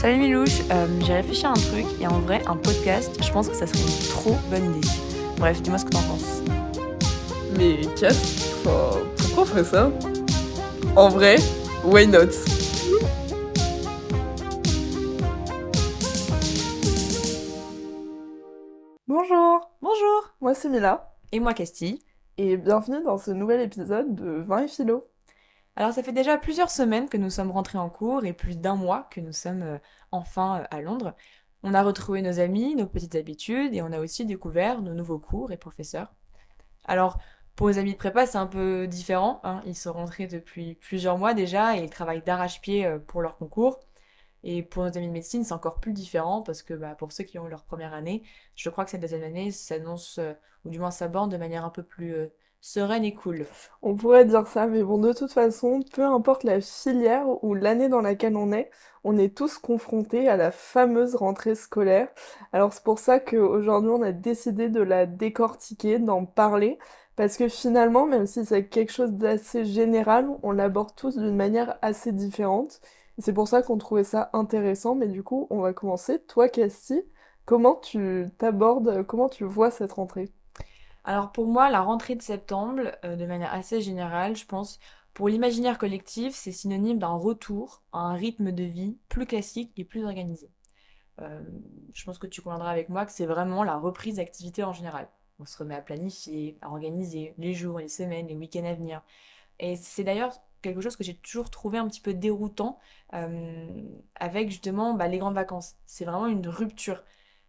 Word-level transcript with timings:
Salut 0.00 0.18
Milouche, 0.18 0.60
euh, 0.70 0.86
j'ai 1.04 1.14
réfléchi 1.14 1.44
à 1.44 1.50
un 1.50 1.54
truc 1.54 1.84
et 2.00 2.06
en 2.06 2.20
vrai, 2.20 2.40
un 2.46 2.56
podcast, 2.56 3.18
je 3.20 3.32
pense 3.32 3.48
que 3.48 3.54
ça 3.56 3.66
serait 3.66 3.80
une 3.80 4.08
trop 4.08 4.36
bonne 4.48 4.76
idée. 4.76 4.88
Bref, 5.38 5.60
dis-moi 5.60 5.78
ce 5.78 5.84
que 5.86 5.90
t'en 5.90 6.02
penses. 6.02 6.42
Mais 7.56 7.80
Cass, 7.98 8.54
enfin, 8.64 8.98
pourquoi 9.16 9.42
on 9.42 9.46
ferait 9.46 9.64
ça? 9.64 9.90
En 10.94 11.08
vrai, 11.08 11.36
why 11.84 12.06
not? 12.06 12.30
Bonjour, 19.06 19.70
Bonjour 19.82 20.34
moi 20.40 20.54
c'est 20.54 20.68
Mila, 20.68 21.14
Et 21.32 21.40
moi 21.40 21.54
Castille. 21.54 21.98
et 22.36 22.56
bienvenue 22.56 23.02
dans 23.02 23.18
ce 23.18 23.30
nouvel 23.30 23.60
épisode 23.60 24.14
de 24.14 24.42
Vin 24.46 24.64
et 24.64 24.68
Philo. 24.68 25.06
Alors 25.78 25.92
ça 25.92 26.02
fait 26.02 26.10
déjà 26.10 26.36
plusieurs 26.38 26.70
semaines 26.70 27.08
que 27.08 27.16
nous 27.16 27.30
sommes 27.30 27.52
rentrés 27.52 27.78
en 27.78 27.88
cours 27.88 28.24
et 28.24 28.32
plus 28.32 28.58
d'un 28.58 28.74
mois 28.74 29.06
que 29.12 29.20
nous 29.20 29.32
sommes 29.32 29.62
euh, 29.62 29.78
enfin 30.10 30.62
euh, 30.62 30.64
à 30.72 30.80
Londres. 30.80 31.14
On 31.62 31.72
a 31.72 31.84
retrouvé 31.84 32.20
nos 32.20 32.40
amis, 32.40 32.74
nos 32.74 32.88
petites 32.88 33.14
habitudes 33.14 33.72
et 33.72 33.80
on 33.80 33.92
a 33.92 34.00
aussi 34.00 34.26
découvert 34.26 34.82
nos 34.82 34.92
nouveaux 34.92 35.20
cours 35.20 35.52
et 35.52 35.56
professeurs. 35.56 36.12
Alors 36.84 37.20
pour 37.54 37.68
les 37.68 37.78
amis 37.78 37.92
de 37.92 37.96
prépa 37.96 38.26
c'est 38.26 38.38
un 38.38 38.48
peu 38.48 38.88
différent, 38.88 39.40
hein. 39.44 39.62
Ils 39.66 39.76
sont 39.76 39.92
rentrés 39.92 40.26
depuis 40.26 40.74
plusieurs 40.74 41.16
mois 41.16 41.32
déjà 41.32 41.76
et 41.76 41.84
ils 41.84 41.90
travaillent 41.90 42.24
d'arrache-pied 42.24 42.84
euh, 42.84 42.98
pour 42.98 43.22
leur 43.22 43.36
concours. 43.36 43.78
Et 44.42 44.64
pour 44.64 44.82
nos 44.82 44.96
amis 44.96 45.06
de 45.06 45.12
médecine 45.12 45.44
c'est 45.44 45.54
encore 45.54 45.78
plus 45.78 45.92
différent 45.92 46.42
parce 46.42 46.62
que 46.62 46.74
bah, 46.74 46.96
pour 46.96 47.12
ceux 47.12 47.22
qui 47.22 47.38
ont 47.38 47.46
eu 47.46 47.50
leur 47.50 47.62
première 47.62 47.94
année, 47.94 48.24
je 48.56 48.68
crois 48.68 48.84
que 48.84 48.90
cette 48.90 49.02
deuxième 49.02 49.22
année 49.22 49.52
s'annonce, 49.52 50.18
ou 50.64 50.70
du 50.70 50.80
moins 50.80 50.90
s'aborde 50.90 51.30
de 51.30 51.36
manière 51.36 51.64
un 51.64 51.70
peu 51.70 51.84
plus 51.84 52.16
sereine 52.60 53.04
et 53.04 53.14
cool. 53.14 53.46
On 53.82 53.94
pourrait 53.96 54.24
dire 54.24 54.46
ça, 54.46 54.66
mais 54.66 54.82
bon, 54.82 54.98
de 54.98 55.12
toute 55.12 55.32
façon, 55.32 55.80
peu 55.92 56.04
importe 56.04 56.44
la 56.44 56.60
filière 56.60 57.26
ou 57.44 57.54
l'année 57.54 57.88
dans 57.88 58.00
laquelle 58.00 58.36
on 58.36 58.52
est, 58.52 58.70
on 59.04 59.16
est 59.16 59.36
tous 59.36 59.58
confrontés 59.58 60.28
à 60.28 60.36
la 60.36 60.50
fameuse 60.50 61.14
rentrée 61.14 61.54
scolaire. 61.54 62.08
Alors 62.52 62.72
c'est 62.72 62.82
pour 62.84 62.98
ça 62.98 63.20
qu'aujourd'hui 63.20 63.90
on 63.90 64.02
a 64.02 64.12
décidé 64.12 64.68
de 64.68 64.80
la 64.82 65.06
décortiquer, 65.06 65.98
d'en 65.98 66.24
parler, 66.26 66.78
parce 67.16 67.36
que 67.36 67.48
finalement, 67.48 68.06
même 68.06 68.26
si 68.26 68.44
c'est 68.44 68.68
quelque 68.68 68.92
chose 68.92 69.12
d'assez 69.12 69.64
général, 69.64 70.28
on 70.42 70.52
l'aborde 70.52 70.94
tous 70.96 71.16
d'une 71.18 71.36
manière 71.36 71.78
assez 71.82 72.12
différente. 72.12 72.80
C'est 73.18 73.32
pour 73.32 73.48
ça 73.48 73.62
qu'on 73.62 73.78
trouvait 73.78 74.04
ça 74.04 74.30
intéressant, 74.32 74.94
mais 74.94 75.08
du 75.08 75.22
coup, 75.24 75.46
on 75.50 75.60
va 75.60 75.72
commencer. 75.72 76.20
Toi, 76.26 76.48
Casti, 76.48 77.02
comment 77.44 77.74
tu 77.76 78.26
t'abordes, 78.38 79.04
comment 79.06 79.28
tu 79.28 79.44
vois 79.44 79.70
cette 79.72 79.92
rentrée? 79.92 80.30
Alors 81.08 81.32
pour 81.32 81.46
moi, 81.46 81.70
la 81.70 81.80
rentrée 81.80 82.16
de 82.16 82.22
septembre, 82.22 82.92
euh, 83.02 83.16
de 83.16 83.24
manière 83.24 83.54
assez 83.54 83.80
générale, 83.80 84.36
je 84.36 84.44
pense, 84.44 84.78
pour 85.14 85.30
l'imaginaire 85.30 85.78
collectif, 85.78 86.34
c'est 86.34 86.52
synonyme 86.52 86.98
d'un 86.98 87.14
retour 87.14 87.82
à 87.94 88.00
un 88.00 88.12
rythme 88.12 88.52
de 88.52 88.64
vie 88.64 88.98
plus 89.08 89.24
classique 89.24 89.72
et 89.78 89.86
plus 89.86 90.04
organisé. 90.04 90.50
Euh, 91.22 91.42
je 91.94 92.04
pense 92.04 92.18
que 92.18 92.26
tu 92.26 92.42
conviendras 92.42 92.70
avec 92.70 92.90
moi 92.90 93.06
que 93.06 93.12
c'est 93.12 93.24
vraiment 93.24 93.64
la 93.64 93.78
reprise 93.78 94.16
d'activité 94.16 94.64
en 94.64 94.74
général. 94.74 95.08
On 95.38 95.46
se 95.46 95.56
remet 95.56 95.76
à 95.76 95.80
planifier, 95.80 96.58
à 96.60 96.68
organiser 96.68 97.32
les 97.38 97.54
jours, 97.54 97.78
les 97.78 97.88
semaines, 97.88 98.26
les 98.26 98.36
week-ends 98.36 98.66
à 98.66 98.74
venir. 98.74 99.00
Et 99.60 99.76
c'est 99.76 100.04
d'ailleurs 100.04 100.34
quelque 100.60 100.82
chose 100.82 100.96
que 100.96 101.04
j'ai 101.04 101.16
toujours 101.16 101.48
trouvé 101.48 101.78
un 101.78 101.88
petit 101.88 102.02
peu 102.02 102.12
déroutant 102.12 102.78
euh, 103.14 103.82
avec 104.16 104.50
justement 104.50 104.92
bah, 104.92 105.08
les 105.08 105.16
grandes 105.16 105.36
vacances. 105.36 105.76
C'est 105.86 106.04
vraiment 106.04 106.26
une 106.26 106.46
rupture. 106.48 107.02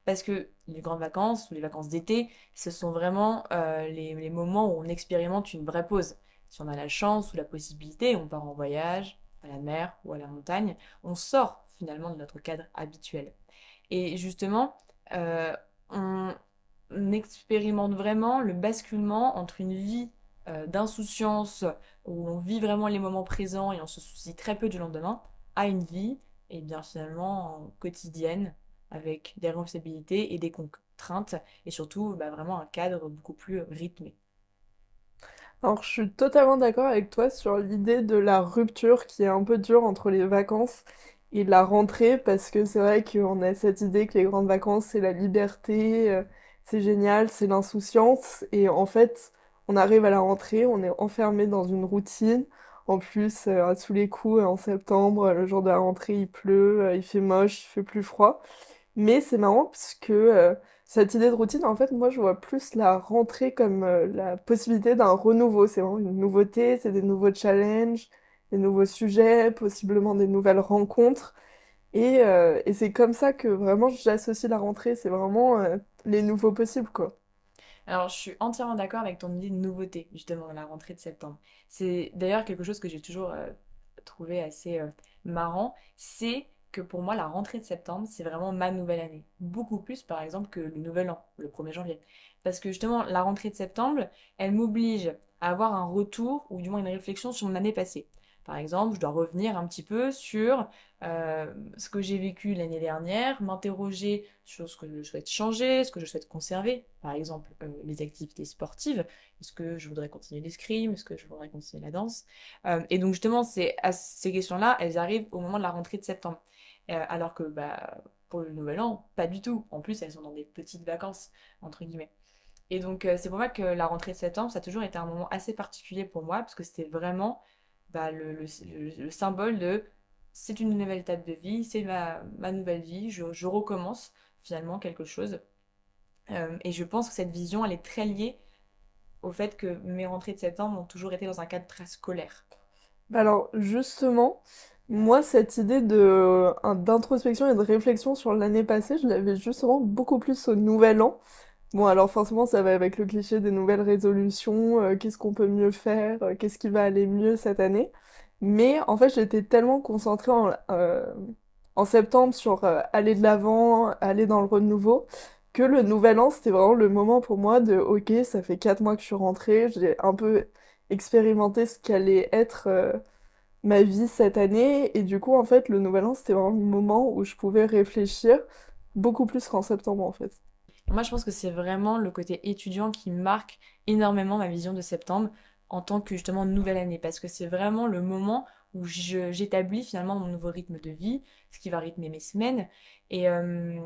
Parce 0.10 0.24
que 0.24 0.50
les 0.68 0.82
grandes 0.82 1.02
vacances 1.02 1.52
ou 1.52 1.54
les 1.54 1.60
vacances 1.60 1.88
d'été, 1.88 2.32
ce 2.56 2.72
sont 2.72 2.90
vraiment 2.90 3.44
euh, 3.52 3.88
les, 3.90 4.32
moments 4.32 4.66
où 4.66 4.82
on 4.82 4.86
expérimente 4.86 5.54
une 5.54 5.64
vraie 5.64 5.86
pause. 5.86 6.16
Si 6.48 6.64
on 6.64 6.68
a 6.68 6.76
la 6.76 6.88
chance 6.88 7.32
ou 7.32 7.38
la 7.38 7.44
possibilité, 7.44 8.16
on 8.16 8.28
part 8.28 8.44
en 8.44 8.54
voyage, 8.54 9.20
à 9.44 9.48
la 9.50 9.60
mer 9.60 9.96
ou 10.06 10.14
à 10.14 10.18
la 10.18 10.26
montagne, 10.26 10.76
on 11.04 11.14
sort 11.14 11.64
finalement 11.78 12.10
de 12.10 12.16
notre 12.16 12.40
cadre 12.40 12.64
habituel. 12.74 13.36
Et 13.92 14.18
justement, 14.18 14.78
euh, 15.14 15.56
on, 15.92 16.34
on 16.90 17.12
expérimente 17.12 17.94
vraiment 17.94 18.42
le 18.42 18.54
basculement 18.54 19.38
entre 19.38 19.62
une 19.62 19.76
vie 19.76 20.10
euh, 20.48 20.66
d'insouciance 20.66 21.66
où 22.06 22.28
on 22.28 22.40
vit 22.40 22.60
vraiment 22.60 22.88
les 22.88 22.98
moments 22.98 23.24
présents 23.24 23.74
et 23.74 23.80
on 23.80 23.86
se 23.86 24.02
soucie 24.02 24.36
très 24.36 24.58
peu 24.58 24.70
du 24.70 24.80
lendemain, 24.80 25.22
à 25.56 25.68
une 25.68 25.84
vie, 25.84 26.18
et 26.50 26.62
bien 26.62 26.82
finalement 26.82 27.72
quotidienne, 27.80 28.56
avec 28.92 29.34
des 29.38 29.48
responsabilités 29.50 30.34
et 30.34 30.40
des 30.40 30.52
contraintes, 30.52 31.36
et 31.66 31.72
surtout 31.72 32.16
bah, 32.16 32.30
vraiment 32.32 32.60
un 32.60 32.66
cadre 32.68 33.10
beaucoup 33.10 33.34
plus 33.34 33.62
rythmé. 33.62 34.16
Alors, 35.62 35.84
je 35.84 35.90
suis 35.90 36.12
totalement 36.14 36.58
d'accord 36.58 36.86
avec 36.88 37.10
toi 37.10 37.30
sur 37.30 37.58
l'idée 37.58 38.02
de 38.02 38.16
la 38.16 38.42
rupture 38.42 39.06
qui 39.06 39.24
est 39.24 39.28
un 39.28 39.44
peu 39.44 39.58
dure 39.58 39.84
entre 39.84 40.10
les 40.10 40.26
vacances 40.26 40.84
et 41.32 41.44
la 41.44 41.64
rentrée, 41.64 42.18
parce 42.18 42.50
que 42.50 42.66
c'est 42.66 42.80
vrai 42.80 43.04
qu'on 43.04 43.42
a 43.42 43.54
cette 43.54 43.82
idée 43.82 44.08
que 44.08 44.18
les 44.18 44.24
grandes 44.24 44.48
vacances, 44.48 44.86
c'est 44.88 45.02
la 45.02 45.12
liberté, 45.12 46.10
euh, 46.12 46.24
c'est 46.64 46.82
génial, 46.82 47.30
c'est 47.30 47.48
l'insouciance, 47.48 48.46
et 48.52 48.70
en 48.70 48.86
fait, 48.86 49.34
on 49.68 49.76
arrive 49.76 50.06
à 50.06 50.10
la 50.10 50.20
rentrée, 50.20 50.66
on 50.66 50.82
est 50.84 50.92
enfermé 50.98 51.46
dans 51.48 51.64
une 51.66 51.86
routine. 51.86 52.46
En 52.88 52.98
plus, 53.00 53.48
euh, 53.48 53.68
à 53.68 53.76
tous 53.76 53.94
les 53.94 54.10
coups, 54.10 54.42
en 54.44 54.58
septembre, 54.58 55.32
le 55.34 55.46
jour 55.46 55.62
de 55.62 55.70
la 55.70 55.78
rentrée, 55.78 56.16
il 56.16 56.28
pleut, 56.32 56.82
euh, 56.82 56.96
il 56.96 57.04
fait 57.04 57.22
moche, 57.22 57.64
il 57.66 57.68
fait 57.68 57.84
plus 57.84 58.02
froid. 58.04 58.42
Mais 59.00 59.22
c'est 59.22 59.38
marrant 59.38 59.68
parce 59.68 59.94
que 59.96 60.12
euh, 60.12 60.56
cette 60.84 61.14
idée 61.14 61.30
de 61.30 61.34
routine, 61.36 61.64
en 61.64 61.76
fait, 61.76 61.92
moi, 61.94 62.10
je 62.10 62.20
vois 62.20 62.42
plus 62.42 62.76
la 62.76 62.98
rentrée 62.98 63.54
comme 63.54 63.84
euh, 63.84 64.08
la 64.08 64.36
possibilité 64.36 64.96
d'un 64.96 65.14
renouveau. 65.14 65.68
C'est 65.68 65.80
vraiment 65.80 66.00
une 66.00 66.18
nouveauté, 66.20 66.78
c'est 66.78 66.92
des 66.92 67.02
nouveaux 67.02 67.34
challenges, 67.34 68.10
des 68.52 68.58
nouveaux 68.58 68.86
sujets, 68.86 69.52
possiblement 69.52 70.16
des 70.16 70.28
nouvelles 70.28 70.60
rencontres. 70.60 71.34
Et, 71.94 72.20
euh, 72.26 72.62
et 72.66 72.74
c'est 72.74 72.92
comme 72.92 73.14
ça 73.14 73.32
que 73.32 73.48
vraiment 73.48 73.88
j'associe 73.90 74.50
la 74.50 74.58
rentrée. 74.58 74.98
C'est 74.98 75.10
vraiment 75.10 75.58
les 76.04 76.22
nouveaux 76.22 76.52
possibles, 76.52 76.90
quoi. 76.90 77.18
Alors, 77.88 78.10
je 78.10 78.16
suis 78.16 78.36
entièrement 78.42 78.76
d'accord 78.76 79.00
avec 79.00 79.18
ton 79.20 79.34
idée 79.34 79.50
de 79.50 79.56
nouveauté, 79.56 80.10
justement, 80.12 80.48
dans 80.48 80.54
la 80.54 80.66
rentrée 80.66 80.94
de 80.94 81.00
septembre. 81.00 81.38
C'est 81.70 82.12
d'ailleurs 82.16 82.44
quelque 82.44 82.64
chose 82.64 82.82
que 82.82 82.90
j'ai 82.90 83.02
toujours 83.02 83.34
trouvé 84.04 84.44
assez 84.44 84.82
marrant, 85.24 85.74
c'est 85.96 86.48
que 86.72 86.82
pour 86.82 87.02
moi, 87.02 87.16
la 87.16 87.28
rentrée 87.28 87.60
de 87.60 87.66
septembre, 87.66 88.08
c'est 88.10 88.24
vraiment 88.24 88.52
ma 88.52 88.72
nouvelle 88.72 89.00
année. 89.00 89.26
Beaucoup 89.40 89.80
plus, 89.80 90.04
par 90.04 90.22
exemple, 90.22 90.50
que 90.50 90.60
le 90.60 90.78
nouvel 90.78 91.10
an, 91.10 91.24
le 91.38 91.48
1er 91.48 91.72
janvier. 91.72 92.00
Parce 92.44 92.60
que 92.60 92.70
justement, 92.70 93.04
la 93.04 93.22
rentrée 93.24 93.50
de 93.50 93.56
septembre, 93.56 94.08
elle 94.38 94.52
m'oblige 94.52 95.14
à 95.42 95.50
avoir 95.52 95.74
un 95.74 95.86
retour, 95.86 96.46
ou 96.50 96.62
du 96.62 96.70
moins 96.70 96.80
une 96.80 96.88
réflexion 96.88 97.32
sur 97.32 97.48
mon 97.48 97.56
année 97.56 97.74
passée. 97.74 98.08
Par 98.44 98.58
exemple, 98.58 98.96
je 98.96 99.00
dois 99.00 99.12
revenir 99.12 99.58
un 99.58 99.68
petit 99.68 99.84
peu 99.84 100.12
sur 100.12 100.68
euh, 101.02 101.54
ce 101.78 101.90
que 101.90 102.02
j'ai 102.02 102.18
vécu 102.18 102.54
l'année 102.54 102.80
dernière, 102.80 103.42
m'interroger 103.42 104.28
sur 104.44 104.70
ce 104.70 104.76
que 104.76 104.88
je 104.88 105.02
souhaite 105.02 105.30
changer, 105.30 105.86
ce 105.86 105.92
que 105.92 106.00
je 106.00 106.06
souhaite 106.06 106.28
conserver. 106.28 106.86
Par 107.02 107.12
exemple, 107.14 107.54
euh, 107.64 107.70
les 107.86 108.02
activités 108.02 108.44
sportives. 108.44 109.06
Est-ce 109.40 109.54
que 109.54 109.78
je 109.78 109.88
voudrais 109.88 110.10
continuer 110.10 110.42
l'escrime? 110.42 110.94
Est-ce 110.94 111.06
que 111.06 111.16
je 111.16 111.26
voudrais 111.28 111.50
continuer 111.50 111.82
la 111.84 111.92
danse? 111.92 112.26
Euh, 112.66 112.82
et 112.90 112.98
donc 112.98 113.14
justement, 113.14 113.44
ces 113.44 113.76
questions-là, 114.24 114.76
elles 114.82 114.98
arrivent 114.98 115.28
au 115.32 115.40
moment 115.40 115.58
de 115.58 115.64
la 115.64 115.72
rentrée 115.72 115.98
de 115.98 116.04
septembre. 116.04 116.42
Alors 116.90 117.36
que 117.36 117.44
bah, 117.44 118.04
pour 118.30 118.40
le 118.40 118.52
nouvel 118.52 118.80
an, 118.80 119.08
pas 119.16 119.28
du 119.28 119.42
tout. 119.42 119.68
En 119.70 119.80
plus, 119.80 120.02
elles 120.02 120.14
sont 120.14 120.24
dans 120.24 120.34
des 120.34 120.44
petites 120.44 120.84
vacances, 120.84 121.30
entre 121.62 121.86
guillemets. 121.86 122.12
Et 122.72 122.80
donc, 122.80 123.08
c'est 123.18 123.30
pour 123.30 123.38
ça 123.38 123.48
que 123.48 123.62
la 123.62 123.86
rentrée 123.86 124.14
de 124.14 124.18
septembre, 124.18 124.52
ça 124.52 124.58
a 124.58 124.62
toujours 124.62 124.82
été 124.82 124.98
un 124.98 125.06
moment 125.06 125.28
assez 125.30 125.54
particulier 125.54 126.04
pour 126.04 126.24
moi, 126.24 126.40
parce 126.40 126.56
que 126.56 126.64
c'était 126.64 126.90
vraiment 126.90 127.44
bah, 127.92 128.10
le 128.12 128.48
symbole 129.12 129.60
de 129.60 129.86
c'est 130.42 130.62
une 130.62 130.78
nouvelle 130.78 131.00
étape 131.00 131.28
de 131.28 131.34
vie, 131.34 131.66
c'est 131.66 131.84
ma, 131.84 132.52
nouvelle 132.52 132.82
vie, 132.82 133.12
je, 133.12 133.46
recommence 133.46 134.14
finalement 134.42 134.80
quelque 134.80 135.04
chose. 135.04 135.42
Euh, 136.32 136.58
et 136.64 136.72
je 136.72 136.84
pense 136.86 137.10
que 137.10 137.16
cette 137.16 137.32
vision, 137.32 137.66
elle 137.66 137.74
est 137.74 137.84
très 137.84 138.06
liée 138.06 138.40
au 139.22 139.34
fait 139.34 139.58
que 139.58 139.68
mes 139.84 140.06
rentrées 140.06 140.32
de 140.32 140.40
septembre 140.40 140.80
ont 140.80 140.86
toujours 140.86 141.12
été 141.12 141.26
dans 141.26 141.42
un 141.42 141.46
cadre 141.46 141.68
très 141.68 141.86
scolaire. 141.86 142.46
Bah 143.10 143.20
Alors 143.20 143.50
justement, 143.54 144.42
moi 144.88 145.22
cette 145.24 145.58
idée 145.58 145.82
de 145.82 146.54
un- 146.64 146.76
d'introspection 146.76 147.50
et 147.50 147.56
de 147.56 147.60
réflexion 147.60 148.16
sur 148.16 148.34
l'année 148.34 148.64
passée, 148.64 148.98
je 148.98 149.08
l'avais 149.08 149.36
justement 149.36 149.82
beaucoup 149.82 150.20
plus 150.20 150.48
au 150.48 150.56
Nouvel 150.56 151.02
An. 151.02 151.20
Bon 151.74 151.86
alors 151.86 152.10
forcément 152.10 152.46
ça 152.46 152.62
va 152.62 152.74
avec 152.74 152.98
le 152.98 153.06
cliché 153.06 153.42
des 153.42 153.52
nouvelles 153.52 153.82
résolutions, 153.82 154.82
euh, 154.82 154.96
qu'est-ce 154.96 155.18
qu'on 155.18 155.34
peut 155.34 155.48
mieux 155.48 155.72
faire, 155.72 156.24
euh, 156.24 156.36
qu'est-ce 156.36 156.58
qui 156.58 156.70
va 156.70 156.84
aller 156.84 157.08
mieux 157.08 157.36
cette 157.36 157.60
année. 157.60 157.92
Mais 158.42 158.80
en 158.88 158.98
fait 158.98 159.10
j'étais 159.14 159.44
tellement 159.44 159.82
concentrée 159.82 160.32
en, 160.32 160.52
euh, 160.72 161.06
septembre 161.86 162.34
sur 162.34 162.64
euh, 162.64 162.82
aller 162.94 163.16
de 163.16 163.24
l'avant, 163.24 163.90
aller 164.02 164.28
dans 164.28 164.42
le 164.42 164.48
renouveau, 164.48 165.08
que 165.54 165.64
le 165.64 165.82
Nouvel 165.82 166.20
An 166.20 166.30
c'était 166.30 166.52
vraiment 166.52 166.74
le 166.74 166.90
moment 166.90 167.22
pour 167.22 167.38
moi 167.38 167.60
de 167.62 167.78
ok 167.78 168.12
ça 168.26 168.42
fait 168.44 168.58
quatre 168.58 168.82
mois 168.82 168.96
que 168.96 169.02
je 169.02 169.08
suis 169.08 169.16
rentrée, 169.16 169.70
j'ai 169.72 169.96
un 170.00 170.14
peu 170.14 170.48
expérimenté 170.90 171.66
ce 171.66 171.80
qu'allait 171.80 172.30
être 172.32 172.68
euh, 172.68 172.94
ma 173.64 173.84
vie 173.84 174.08
cette 174.08 174.38
année. 174.38 174.98
Et 174.98 175.04
du 175.04 175.20
coup, 175.20 175.36
en 175.36 175.46
fait, 175.46 175.70
le 175.70 175.80
nouvel 175.80 176.06
an, 176.06 176.14
c'était 176.14 176.34
vraiment 176.34 176.50
le 176.50 176.66
moment 176.66 177.12
où 177.12 177.24
je 177.24 177.36
pouvais 177.36 177.66
réfléchir 177.66 178.40
beaucoup 178.96 179.26
plus 179.26 179.48
qu'en 179.48 179.62
septembre, 179.62 180.04
en 180.04 180.12
fait. 180.12 180.42
Moi, 180.90 181.04
je 181.04 181.12
pense 181.12 181.24
que 181.24 181.32
c'est 181.32 181.52
vraiment 181.52 181.98
le 181.98 182.10
côté 182.12 182.50
étudiant 182.50 182.92
qui 182.92 183.12
marque 183.12 183.60
énormément 183.86 184.38
ma 184.38 184.48
vision 184.48 184.74
de 184.74 184.82
septembre 184.82 185.30
en 185.70 185.82
tant 185.82 186.02
que 186.02 186.16
justement 186.16 186.46
nouvelle 186.46 186.78
année, 186.78 187.00
parce 187.00 187.20
que 187.20 187.28
c'est 187.28 187.48
vraiment 187.48 187.88
le 187.88 188.02
moment 188.02 188.46
où 188.74 188.86
j'établis 188.86 189.84
finalement 189.84 190.20
mon 190.20 190.28
nouveau 190.28 190.52
rythme 190.52 190.80
de 190.80 190.92
vie, 190.92 191.24
ce 191.52 191.60
qui 191.60 191.70
va 191.70 191.80
rythmer 191.80 192.10
mes 192.10 192.20
semaines. 192.20 192.68
Et, 193.10 193.28
euh, 193.28 193.80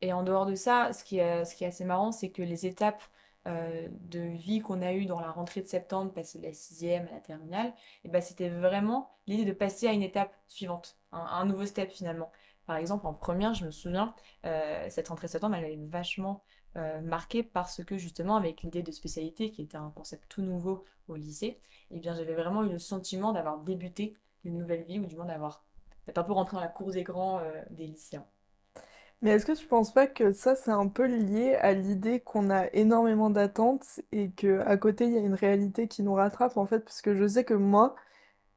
et 0.00 0.12
en 0.12 0.22
dehors 0.22 0.46
de 0.46 0.54
ça, 0.54 0.92
ce 0.92 1.02
qui 1.04 1.18
est, 1.18 1.44
ce 1.44 1.56
qui 1.56 1.64
est 1.64 1.68
assez 1.68 1.84
marrant, 1.84 2.12
c'est 2.12 2.30
que 2.30 2.42
les 2.42 2.66
étapes 2.66 3.02
euh, 3.46 3.88
de 3.90 4.20
vie 4.20 4.60
qu'on 4.60 4.82
a 4.82 4.92
eues 4.92 5.06
dans 5.06 5.20
la 5.20 5.30
rentrée 5.30 5.62
de 5.62 5.66
septembre, 5.66 6.12
passer 6.12 6.38
de 6.38 6.44
la 6.44 6.52
sixième 6.52 7.08
à 7.08 7.12
la 7.12 7.20
terminale, 7.20 7.72
et 8.04 8.08
ben, 8.08 8.20
c'était 8.20 8.48
vraiment 8.50 9.10
l'idée 9.26 9.44
de 9.44 9.52
passer 9.52 9.88
à 9.88 9.92
une 9.92 10.02
étape 10.02 10.34
suivante, 10.46 10.98
un, 11.12 11.18
un 11.18 11.44
nouveau 11.44 11.66
step 11.66 11.90
finalement. 11.90 12.30
Par 12.66 12.76
exemple, 12.76 13.06
en 13.06 13.14
première, 13.14 13.54
je 13.54 13.64
me 13.64 13.70
souviens, 13.70 14.14
euh, 14.44 14.86
cette 14.90 15.08
rentrée 15.08 15.26
de 15.26 15.32
septembre, 15.32 15.56
elle 15.56 15.64
avait 15.64 15.78
vachement 15.88 16.42
euh, 16.76 17.00
marquée 17.00 17.42
parce 17.42 17.84
que 17.84 17.98
justement, 17.98 18.36
avec 18.36 18.62
l'idée 18.62 18.82
de 18.82 18.92
spécialité, 18.92 19.50
qui 19.50 19.62
était 19.62 19.76
un 19.76 19.90
concept 19.90 20.24
tout 20.28 20.42
nouveau 20.42 20.84
au 21.08 21.16
lycée, 21.16 21.60
eh 21.90 21.98
bien, 22.00 22.14
j'avais 22.14 22.34
vraiment 22.34 22.64
eu 22.64 22.70
le 22.70 22.78
sentiment 22.78 23.32
d'avoir 23.32 23.58
débuté 23.58 24.14
une 24.44 24.58
nouvelle 24.58 24.84
vie, 24.84 24.98
ou 25.00 25.06
du 25.06 25.16
moins 25.16 25.26
d'avoir 25.26 25.64
d'être 26.06 26.18
un 26.18 26.24
peu 26.24 26.32
rentré 26.32 26.56
dans 26.56 26.60
la 26.62 26.68
cour 26.68 26.90
des 26.92 27.02
grands 27.02 27.40
euh, 27.40 27.62
des 27.70 27.86
lycéens. 27.86 28.26
Mais 29.22 29.30
est-ce 29.30 29.46
que 29.46 29.52
tu 29.52 29.66
penses 29.66 29.92
pas 29.92 30.06
que 30.06 30.32
ça, 30.32 30.54
c'est 30.54 30.70
un 30.70 30.86
peu 30.88 31.06
lié 31.06 31.54
à 31.56 31.72
l'idée 31.72 32.20
qu'on 32.20 32.50
a 32.50 32.66
énormément 32.72 33.30
d'attentes 33.30 34.00
et 34.12 34.30
que 34.30 34.60
à 34.60 34.76
côté, 34.76 35.06
il 35.06 35.12
y 35.12 35.16
a 35.16 35.20
une 35.20 35.34
réalité 35.34 35.88
qui 35.88 36.02
nous 36.02 36.14
rattrape 36.14 36.56
en 36.56 36.66
fait? 36.66 36.80
Parce 36.80 37.02
que 37.02 37.14
je 37.14 37.26
sais 37.26 37.44
que 37.44 37.54
moi, 37.54 37.94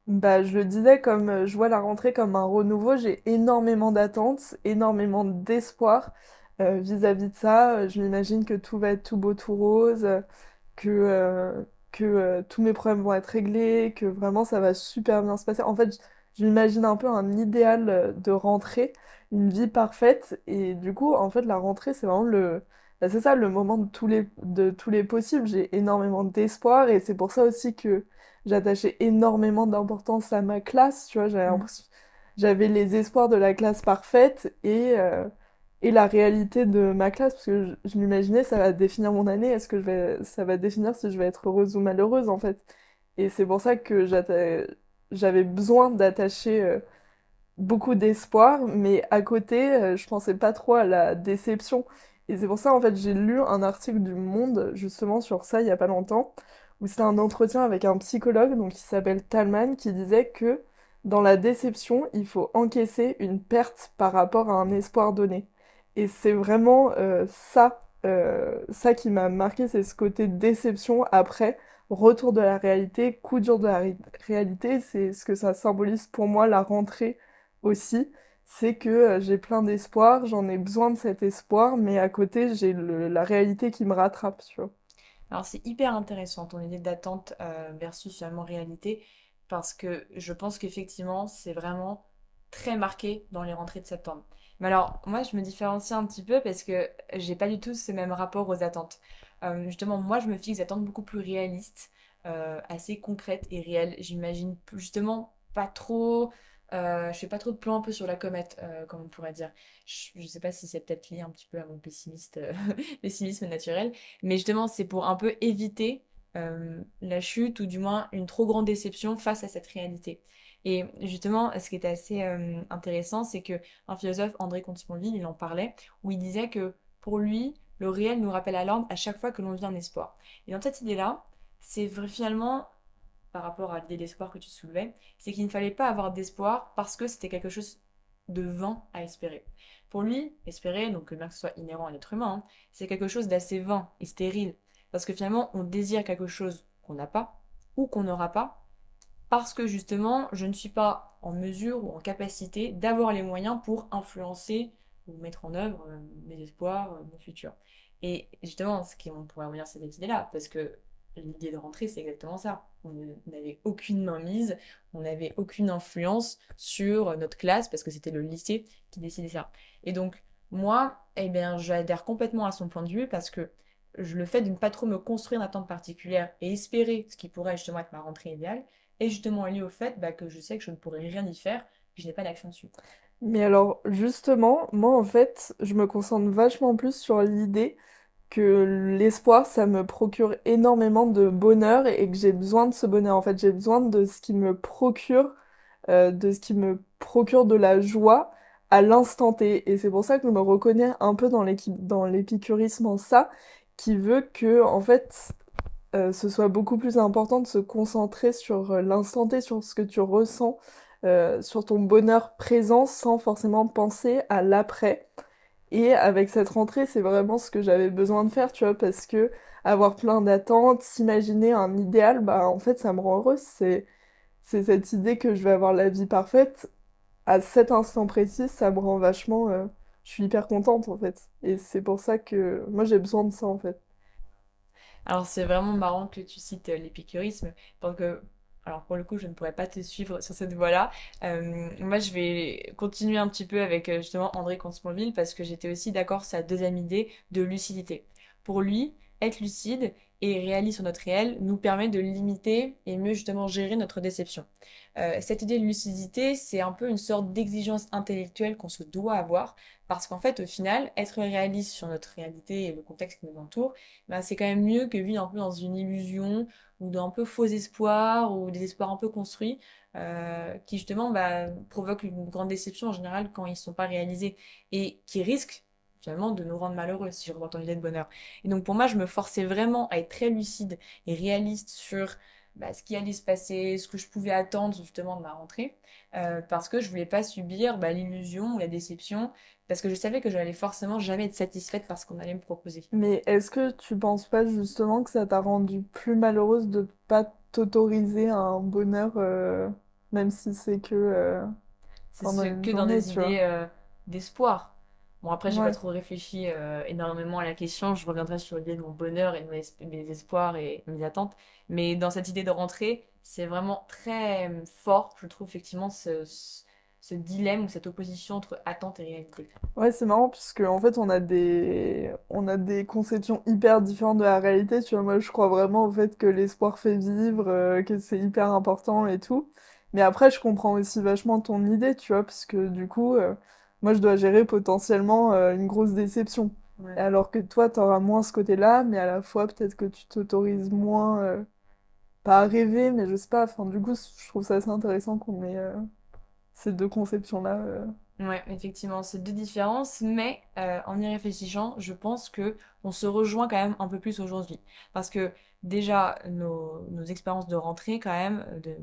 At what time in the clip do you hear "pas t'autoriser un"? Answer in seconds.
297.08-298.60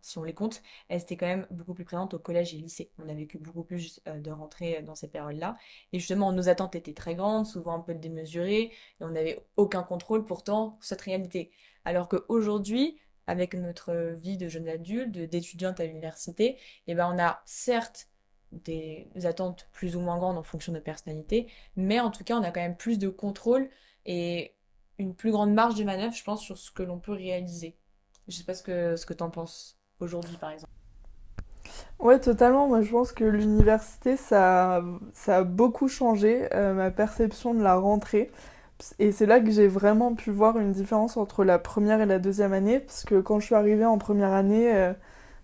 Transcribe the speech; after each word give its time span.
si 0.00 0.18
on 0.18 0.24
les 0.24 0.34
compte, 0.34 0.62
elles 0.88 1.02
étaient 1.02 1.16
quand 1.16 1.26
même 1.26 1.46
beaucoup 1.50 1.74
plus 1.74 1.84
présentes 1.84 2.14
au 2.14 2.18
collège 2.18 2.54
et 2.54 2.58
lycée. 2.58 2.90
On 2.98 3.08
a 3.08 3.14
vécu 3.14 3.38
beaucoup 3.38 3.64
plus 3.64 4.00
euh, 4.06 4.20
de 4.20 4.30
rentrées 4.30 4.82
dans 4.82 4.94
ces 4.94 5.08
périodes-là. 5.08 5.56
Et 5.92 5.98
justement, 5.98 6.32
nos 6.32 6.48
attentes 6.48 6.76
étaient 6.76 6.94
très 6.94 7.14
grandes, 7.14 7.46
souvent 7.46 7.74
un 7.74 7.80
peu 7.80 7.94
démesurées, 7.94 8.62
et 8.62 8.72
on 9.00 9.10
n'avait 9.10 9.44
aucun 9.56 9.82
contrôle 9.82 10.24
pourtant 10.24 10.78
cette 10.80 11.00
réalité. 11.00 11.50
Alors 11.84 12.08
qu'aujourd'hui, 12.08 12.98
avec 13.26 13.54
notre 13.54 14.14
vie 14.14 14.36
de 14.36 14.48
jeune 14.48 14.68
adulte, 14.68 15.10
d'étudiante 15.12 15.80
à 15.80 15.86
l'université, 15.86 16.58
eh 16.86 16.94
ben 16.94 17.10
on 17.12 17.18
a 17.20 17.42
certes 17.44 18.08
des 18.52 19.08
attentes 19.24 19.68
plus 19.72 19.96
ou 19.96 20.00
moins 20.00 20.18
grandes 20.18 20.38
en 20.38 20.42
fonction 20.42 20.72
de 20.72 20.78
personnalité, 20.78 21.48
mais 21.74 22.00
en 22.00 22.10
tout 22.10 22.24
cas, 22.24 22.36
on 22.36 22.42
a 22.42 22.50
quand 22.50 22.60
même 22.60 22.76
plus 22.76 22.98
de 22.98 23.08
contrôle 23.08 23.68
et 24.04 24.55
une 24.98 25.14
plus 25.14 25.30
grande 25.30 25.52
marge 25.52 25.74
de 25.74 25.84
manœuvre, 25.84 26.14
je 26.14 26.24
pense, 26.24 26.42
sur 26.42 26.58
ce 26.58 26.70
que 26.70 26.82
l'on 26.82 26.98
peut 26.98 27.12
réaliser. 27.12 27.76
Je 28.28 28.36
sais 28.36 28.44
pas 28.44 28.54
ce 28.54 28.62
que, 28.62 28.96
ce 28.96 29.06
que 29.06 29.14
tu 29.14 29.22
en 29.22 29.30
penses 29.30 29.78
aujourd'hui, 30.00 30.36
par 30.36 30.50
exemple. 30.50 30.72
Ouais, 31.98 32.18
totalement. 32.20 32.68
Moi, 32.68 32.82
je 32.82 32.90
pense 32.90 33.12
que 33.12 33.24
l'université, 33.24 34.16
ça, 34.16 34.82
ça 35.14 35.38
a 35.38 35.44
beaucoup 35.44 35.88
changé 35.88 36.48
euh, 36.54 36.74
ma 36.74 36.90
perception 36.90 37.54
de 37.54 37.62
la 37.62 37.76
rentrée. 37.76 38.30
Et 38.98 39.12
c'est 39.12 39.26
là 39.26 39.40
que 39.40 39.50
j'ai 39.50 39.68
vraiment 39.68 40.14
pu 40.14 40.30
voir 40.30 40.58
une 40.58 40.72
différence 40.72 41.16
entre 41.16 41.44
la 41.44 41.58
première 41.58 42.00
et 42.00 42.06
la 42.06 42.18
deuxième 42.18 42.52
année. 42.52 42.80
Parce 42.80 43.04
que 43.04 43.20
quand 43.20 43.40
je 43.40 43.46
suis 43.46 43.54
arrivée 43.54 43.86
en 43.86 43.98
première 43.98 44.32
année, 44.32 44.74
euh, 44.74 44.92